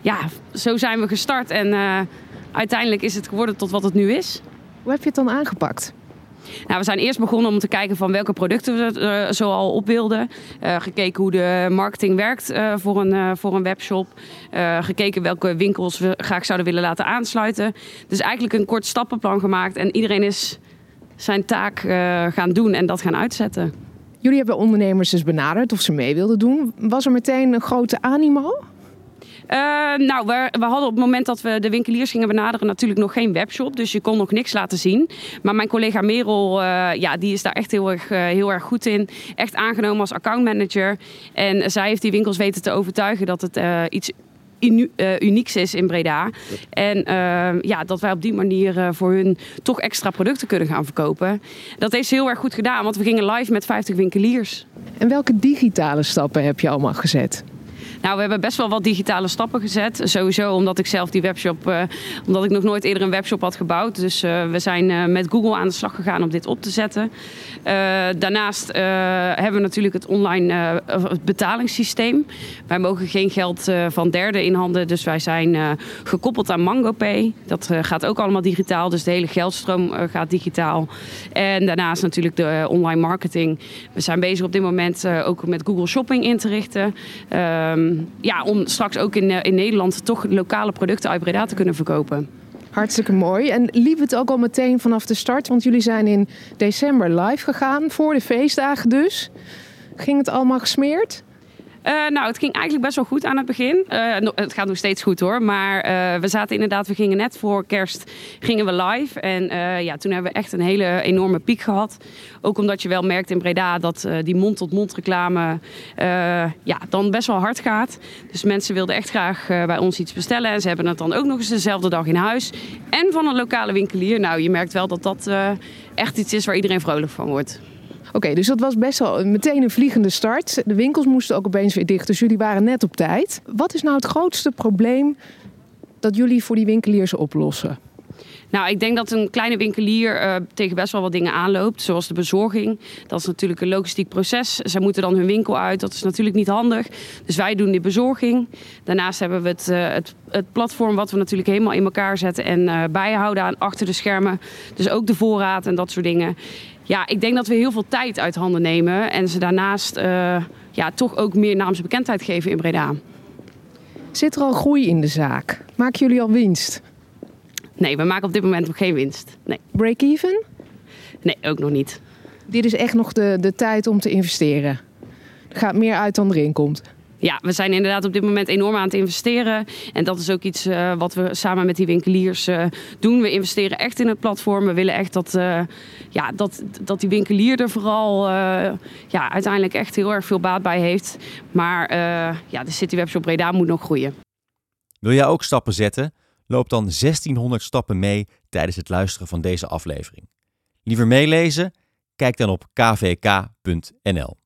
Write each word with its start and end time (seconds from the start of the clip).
ja, 0.00 0.18
zo 0.54 0.76
zijn 0.76 1.00
we 1.00 1.08
gestart. 1.08 1.50
En 1.50 1.74
uiteindelijk 2.52 3.02
is 3.02 3.14
het 3.14 3.28
geworden 3.28 3.56
tot 3.56 3.70
wat 3.70 3.82
het 3.82 3.94
nu 3.94 4.12
is. 4.12 4.40
Hoe 4.82 4.92
heb 4.92 5.00
je 5.00 5.06
het 5.06 5.14
dan 5.14 5.30
aangepakt? 5.30 5.92
Nou, 6.66 6.78
we 6.78 6.84
zijn 6.84 6.98
eerst 6.98 7.18
begonnen 7.18 7.52
om 7.52 7.58
te 7.58 7.68
kijken 7.68 7.96
van 7.96 8.12
welke 8.12 8.32
producten 8.32 8.76
we 8.76 9.00
uh, 9.00 9.32
zo 9.32 9.50
al 9.50 9.72
op 9.72 9.86
wilden. 9.86 10.30
Uh, 10.62 10.80
gekeken 10.80 11.22
hoe 11.22 11.30
de 11.30 11.66
marketing 11.70 12.16
werkt 12.16 12.50
uh, 12.50 12.72
voor, 12.76 13.00
een, 13.00 13.36
voor 13.36 13.54
een 13.54 13.62
webshop. 13.62 14.06
gekeken 14.80 15.22
welke 15.22 15.56
winkels 15.56 15.98
we 15.98 16.14
graag 16.16 16.44
zouden 16.44 16.66
willen 16.66 16.82
laten 16.82 17.04
aansluiten. 17.04 17.74
Dus 18.08 18.20
eigenlijk 18.20 18.52
een 18.52 18.64
kort 18.64 18.86
stappenplan 18.86 19.40
gemaakt. 19.40 19.76
En 19.76 19.96
iedereen 19.96 20.22
is 20.22 20.58
zijn 21.16 21.44
taak 21.44 21.78
gaan 22.34 22.50
doen 22.50 22.72
en 22.72 22.86
dat 22.86 23.02
gaan 23.02 23.16
uitzetten. 23.16 23.74
Jullie 24.18 24.38
hebben 24.38 24.56
ondernemers 24.56 25.10
dus 25.10 25.22
benaderd 25.22 25.72
of 25.72 25.80
ze 25.80 25.92
mee 25.92 26.14
wilden 26.14 26.38
doen. 26.38 26.72
Was 26.78 27.06
er 27.06 27.12
meteen 27.12 27.52
een 27.52 27.60
grote 27.60 27.98
animo? 28.00 28.62
Uh, 29.52 29.56
nou, 30.06 30.26
we, 30.26 30.48
hadden 30.50 30.88
op 30.88 30.94
het 30.94 31.04
moment 31.04 31.26
dat 31.26 31.40
we 31.40 31.60
de 31.60 31.70
winkeliers 31.70 32.10
gingen 32.10 32.28
benaderen 32.28 32.66
natuurlijk 32.66 33.00
nog 33.00 33.12
geen 33.12 33.32
webshop. 33.32 33.76
Dus 33.76 33.92
je 33.92 34.00
kon 34.00 34.16
nog 34.16 34.30
niks 34.30 34.52
laten 34.52 34.78
zien. 34.78 35.08
Maar 35.42 35.54
mijn 35.54 35.68
collega 35.68 36.00
Merel, 36.00 36.60
uh, 36.60 36.94
ja, 36.94 37.16
die 37.16 37.32
is 37.32 37.42
daar 37.42 37.52
echt 37.52 37.70
heel 37.70 37.90
erg, 37.90 38.10
uh, 38.10 38.18
heel 38.18 38.52
erg 38.52 38.62
goed 38.62 38.86
in. 38.86 39.08
Echt 39.34 39.54
aangenomen 39.54 40.00
als 40.00 40.12
accountmanager. 40.12 40.98
En 41.32 41.70
zij 41.70 41.88
heeft 41.88 42.02
die 42.02 42.10
winkels 42.10 42.36
weten 42.36 42.62
te 42.62 42.70
overtuigen 42.70 43.26
dat 43.26 43.40
het 43.40 43.60
iets 43.88 44.10
inu 44.58 44.90
unieks 45.18 45.56
is 45.56 45.74
in 45.74 45.86
Breda. 45.86 46.30
En 46.70 47.02
ja, 47.60 47.84
dat 47.84 48.00
wij 48.00 48.12
op 48.12 48.22
die 48.22 48.34
manier 48.34 48.94
voor 48.94 49.12
hun 49.12 49.38
toch 49.62 49.80
extra 49.80 50.10
producten 50.10 50.46
kunnen 50.46 50.68
gaan 50.68 50.84
verkopen. 50.84 51.42
Dat 51.78 51.92
heeft 51.92 52.08
ze 52.08 52.14
heel 52.14 52.28
erg 52.28 52.38
goed 52.38 52.54
gedaan, 52.54 52.84
want 52.84 52.96
we 52.96 53.04
gingen 53.04 53.24
live 53.24 53.52
met 53.52 53.64
50 53.64 53.96
winkeliers. 53.96 54.66
En 54.98 55.08
welke 55.08 55.38
digitale 55.38 56.02
stappen 56.02 56.44
heb 56.44 56.60
je 56.60 56.68
allemaal 56.68 56.94
gezet? 56.94 57.44
Nou, 58.00 58.14
we 58.14 58.20
hebben 58.20 58.40
best 58.40 58.56
wel 58.56 58.68
wat 58.68 58.84
digitale 58.84 59.28
stappen 59.28 59.60
gezet. 59.60 60.00
Sowieso 60.04 60.54
omdat 60.54 60.78
ik 60.78 60.86
zelf 60.86 61.10
die 61.10 61.22
webshop, 61.22 61.68
uh, 61.68 61.82
omdat 62.26 62.44
ik 62.44 62.50
nog 62.50 62.62
nooit 62.62 62.84
eerder 62.84 63.02
een 63.02 63.10
webshop 63.10 63.40
had 63.40 63.56
gebouwd. 63.56 64.00
Dus 64.00 64.24
uh, 64.24 64.50
we 64.50 64.58
zijn 64.58 64.90
uh, 64.90 65.04
met 65.06 65.26
Google 65.30 65.56
aan 65.56 65.66
de 65.66 65.74
slag 65.74 65.94
gegaan 65.94 66.22
om 66.22 66.30
dit 66.30 66.46
op 66.46 66.62
te 66.62 66.70
zetten. 66.70 67.10
daarnaast 68.18 68.72
hebben 68.72 69.54
we 69.54 69.60
natuurlijk 69.60 69.94
het 69.94 70.06
online 70.06 70.82
betalingssysteem. 71.24 72.26
Wij 72.66 72.78
mogen 72.78 73.06
geen 73.06 73.30
geld 73.30 73.70
van 73.88 74.10
derden 74.10 74.44
inhanden, 74.44 74.88
dus 74.88 75.04
wij 75.04 75.18
zijn 75.18 75.78
gekoppeld 76.04 76.50
aan 76.50 76.60
MangoPay. 76.60 77.32
Dat 77.46 77.70
gaat 77.80 78.06
ook 78.06 78.18
allemaal 78.18 78.42
digitaal, 78.42 78.88
dus 78.88 79.04
de 79.04 79.10
hele 79.10 79.26
geldstroom 79.26 79.92
gaat 80.10 80.30
digitaal. 80.30 80.88
En 81.32 81.66
daarnaast 81.66 82.02
natuurlijk 82.02 82.36
de 82.36 82.66
online 82.68 83.00
marketing. 83.00 83.58
We 83.92 84.00
zijn 84.00 84.20
bezig 84.20 84.44
op 84.44 84.52
dit 84.52 84.62
moment 84.62 85.06
ook 85.24 85.46
met 85.46 85.62
Google 85.64 85.86
Shopping 85.86 86.24
in 86.24 86.38
te 86.38 86.48
richten. 86.48 86.94
Ehm, 87.90 88.04
ja, 88.20 88.42
om 88.42 88.66
straks 88.66 88.98
ook 88.98 89.16
in, 89.16 89.30
in 89.30 89.54
Nederland 89.54 90.04
toch 90.04 90.24
lokale 90.28 90.72
producten 90.72 91.10
uit 91.10 91.20
Breda 91.20 91.46
te 91.46 91.54
kunnen 91.54 91.74
verkopen. 91.74 92.28
Hartstikke 92.70 93.12
mooi. 93.12 93.48
En 93.48 93.68
liep 93.72 93.98
het 93.98 94.16
ook 94.16 94.30
al 94.30 94.38
meteen 94.38 94.80
vanaf 94.80 95.06
de 95.06 95.14
start? 95.14 95.48
Want 95.48 95.62
jullie 95.62 95.80
zijn 95.80 96.06
in 96.06 96.28
december 96.56 97.20
live 97.20 97.44
gegaan, 97.44 97.90
voor 97.90 98.14
de 98.14 98.20
feestdagen 98.20 98.88
dus. 98.88 99.30
Ging 99.96 100.18
het 100.18 100.28
allemaal 100.28 100.58
gesmeerd? 100.58 101.22
Uh, 101.86 101.92
nou, 102.08 102.26
het 102.26 102.38
ging 102.38 102.52
eigenlijk 102.52 102.84
best 102.84 102.96
wel 102.96 103.04
goed 103.04 103.24
aan 103.24 103.36
het 103.36 103.46
begin. 103.46 103.84
Uh, 103.90 104.16
het 104.34 104.52
gaat 104.52 104.66
nog 104.66 104.76
steeds 104.76 105.02
goed 105.02 105.20
hoor. 105.20 105.42
Maar 105.42 105.76
uh, 105.76 106.20
we 106.20 106.28
zaten 106.28 106.54
inderdaad, 106.54 106.86
we 106.86 106.94
gingen 106.94 107.16
net 107.16 107.38
voor 107.38 107.66
kerst 107.66 108.10
gingen 108.40 108.64
we 108.64 108.72
live. 108.72 109.20
En 109.20 109.44
ja, 109.84 109.96
toen 109.96 110.12
hebben 110.12 110.32
we 110.32 110.38
echt 110.38 110.52
een 110.52 110.60
hele 110.60 111.00
enorme 111.00 111.38
piek 111.38 111.60
gehad. 111.60 111.96
Ook 112.40 112.58
omdat 112.58 112.82
je 112.82 112.88
wel 112.88 113.02
merkt 113.02 113.30
in 113.30 113.38
Breda 113.38 113.78
dat 113.78 114.08
die 114.22 114.34
mond-tot-mond 114.36 114.94
reclame 114.94 115.58
ja, 116.62 116.78
dan 116.88 117.10
best 117.10 117.26
wel 117.26 117.36
hard 117.36 117.60
gaat. 117.60 117.98
Dus 118.30 118.44
mensen 118.44 118.74
wilden 118.74 118.94
echt 118.94 119.10
graag 119.10 119.46
bij 119.46 119.78
ons 119.78 120.00
iets 120.00 120.12
bestellen. 120.12 120.50
En 120.50 120.60
ze 120.60 120.68
hebben 120.68 120.86
het 120.86 120.98
dan 120.98 121.12
ook 121.12 121.24
nog 121.24 121.38
eens 121.38 121.48
dezelfde 121.48 121.88
dag 121.88 122.06
in 122.06 122.14
huis. 122.14 122.52
En 122.90 123.12
van 123.12 123.26
een 123.26 123.36
lokale 123.36 123.72
winkelier. 123.72 124.20
Nou, 124.20 124.40
je 124.40 124.50
merkt 124.50 124.72
wel 124.72 124.86
dat 124.86 125.02
dat 125.02 125.30
echt 125.94 126.18
iets 126.18 126.32
is 126.32 126.46
waar 126.46 126.56
iedereen 126.56 126.80
vrolijk 126.80 127.12
van 127.12 127.26
wordt. 127.26 127.60
Oké, 128.12 128.34
dus 128.34 128.46
dat 128.46 128.60
was 128.60 128.76
best 128.76 128.98
wel 128.98 129.24
meteen 129.24 129.62
een 129.62 129.70
vliegende 129.70 130.08
start. 130.08 130.62
De 130.66 130.74
winkels 130.74 131.06
moesten 131.06 131.36
ook 131.36 131.46
opeens 131.46 131.74
weer 131.74 131.86
dicht, 131.86 132.06
dus 132.06 132.18
jullie 132.18 132.38
waren 132.38 132.64
net 132.64 132.82
op 132.82 132.96
tijd. 132.96 133.42
Wat 133.46 133.74
is 133.74 133.82
nou 133.82 133.96
het 133.96 134.04
grootste 134.04 134.50
probleem 134.50 135.16
dat 136.00 136.16
jullie 136.16 136.44
voor 136.44 136.56
die 136.56 136.66
winkeliers 136.66 137.14
oplossen? 137.14 137.78
Nou, 138.50 138.70
ik 138.70 138.80
denk 138.80 138.96
dat 138.96 139.10
een 139.10 139.30
kleine 139.30 139.56
winkelier 139.56 140.22
uh, 140.22 140.36
tegen 140.54 140.74
best 140.76 140.92
wel 140.92 141.00
wat 141.00 141.12
dingen 141.12 141.32
aanloopt, 141.32 141.82
zoals 141.82 142.08
de 142.08 142.14
bezorging. 142.14 142.78
Dat 143.06 143.20
is 143.20 143.26
natuurlijk 143.26 143.60
een 143.60 143.68
logistiek 143.68 144.08
proces. 144.08 144.56
Zij 144.56 144.80
moeten 144.80 145.02
dan 145.02 145.16
hun 145.16 145.26
winkel 145.26 145.58
uit, 145.58 145.80
dat 145.80 145.92
is 145.92 146.02
natuurlijk 146.02 146.36
niet 146.36 146.48
handig. 146.48 146.86
Dus 147.26 147.36
wij 147.36 147.54
doen 147.54 147.70
die 147.70 147.80
bezorging. 147.80 148.48
Daarnaast 148.84 149.20
hebben 149.20 149.42
we 149.42 149.48
het, 149.48 149.68
uh, 149.70 149.88
het, 149.88 150.14
het, 150.30 150.52
platform 150.52 150.94
wat 150.94 151.10
we 151.10 151.16
natuurlijk 151.16 151.48
helemaal 151.48 151.72
in 151.72 151.84
elkaar 151.84 152.18
zetten 152.18 152.44
en 152.44 152.60
uh, 152.60 152.84
bijhouden 152.90 153.42
aan 153.42 153.58
achter 153.58 153.86
de 153.86 153.92
schermen. 153.92 154.40
Dus 154.74 154.88
ook 154.88 155.06
de 155.06 155.14
voorraad 155.14 155.66
en 155.66 155.74
dat 155.74 155.90
soort 155.90 156.04
dingen 156.04 156.36
ja, 156.90 157.06
ik 157.06 157.20
denk 157.20 157.34
dat 157.34 157.46
we 157.46 157.54
heel 157.54 157.72
veel 157.72 157.84
tijd 157.88 158.18
uit 158.18 158.34
handen 158.34 158.62
nemen. 158.62 159.10
En 159.10 159.28
ze 159.28 159.38
daarnaast 159.38 159.96
uh, 159.96 160.44
ja, 160.70 160.90
toch 160.94 161.16
ook 161.16 161.34
meer 161.34 161.56
naamsbekendheid 161.56 162.22
geven 162.22 162.50
in 162.50 162.56
Breda. 162.56 162.94
Zit 164.10 164.36
er 164.36 164.42
al 164.42 164.52
groei 164.52 164.88
in 164.88 165.00
de 165.00 165.06
zaak? 165.06 165.64
Maken 165.76 165.98
jullie 165.98 166.22
al 166.22 166.30
winst? 166.30 166.82
Nee, 167.74 167.96
we 167.96 168.04
maken 168.04 168.24
op 168.24 168.32
dit 168.32 168.42
moment 168.42 168.66
nog 168.66 168.76
geen 168.76 168.94
winst. 168.94 169.36
Nee, 169.44 169.58
Break-even? 169.70 170.42
nee 171.22 171.36
ook 171.42 171.58
nog 171.58 171.70
niet. 171.70 172.00
Dit 172.46 172.64
is 172.64 172.74
echt 172.74 172.94
nog 172.94 173.12
de, 173.12 173.36
de 173.40 173.54
tijd 173.54 173.86
om 173.86 174.00
te 174.00 174.10
investeren. 174.10 174.80
Er 175.48 175.58
gaat 175.58 175.74
meer 175.74 175.94
uit 175.94 176.14
dan 176.14 176.30
erin 176.30 176.52
komt. 176.52 176.82
Ja, 177.20 177.38
we 177.42 177.52
zijn 177.52 177.72
inderdaad 177.72 178.04
op 178.04 178.12
dit 178.12 178.22
moment 178.22 178.48
enorm 178.48 178.76
aan 178.76 178.84
het 178.84 178.94
investeren. 178.94 179.66
En 179.92 180.04
dat 180.04 180.18
is 180.18 180.30
ook 180.30 180.42
iets 180.42 180.66
eh, 180.66 180.94
wat 180.94 181.14
we 181.14 181.34
samen 181.34 181.66
met 181.66 181.76
die 181.76 181.86
winkeliers 181.86 182.46
eh, 182.46 182.66
doen. 182.98 183.20
We 183.20 183.30
investeren 183.30 183.78
echt 183.78 184.00
in 184.00 184.08
het 184.08 184.20
platform. 184.20 184.66
We 184.66 184.72
willen 184.72 184.94
echt 184.94 185.12
dat, 185.12 185.34
eh, 185.34 185.60
ja, 186.08 186.32
dat, 186.32 186.62
dat 186.80 187.00
die 187.00 187.08
winkelier 187.08 187.60
er 187.60 187.70
vooral 187.70 188.28
ja, 189.08 189.30
uiteindelijk 189.30 189.74
echt 189.74 189.96
heel 189.96 190.12
erg 190.12 190.24
veel 190.24 190.40
baat 190.40 190.62
bij 190.62 190.80
heeft. 190.80 191.16
Maar 191.50 191.94
ja, 192.46 192.64
de 192.64 192.70
City 192.70 192.96
Webshop 192.96 193.22
Breda 193.22 193.52
moet 193.52 193.66
nog 193.66 193.82
groeien. 193.82 194.14
Wil 195.00 195.12
jij 195.12 195.26
ook 195.26 195.42
stappen 195.42 195.72
zetten? 195.72 196.14
Loop 196.46 196.68
dan 196.68 196.90
1600 197.00 197.62
stappen 197.62 197.98
mee 197.98 198.28
tijdens 198.48 198.76
het 198.76 198.88
luisteren 198.88 199.28
van 199.28 199.40
deze 199.40 199.66
aflevering. 199.66 200.28
Liever 200.82 201.06
meelezen? 201.06 201.72
Kijk 202.16 202.36
dan 202.36 202.48
op 202.48 202.66
kvk.nl. 202.72 204.39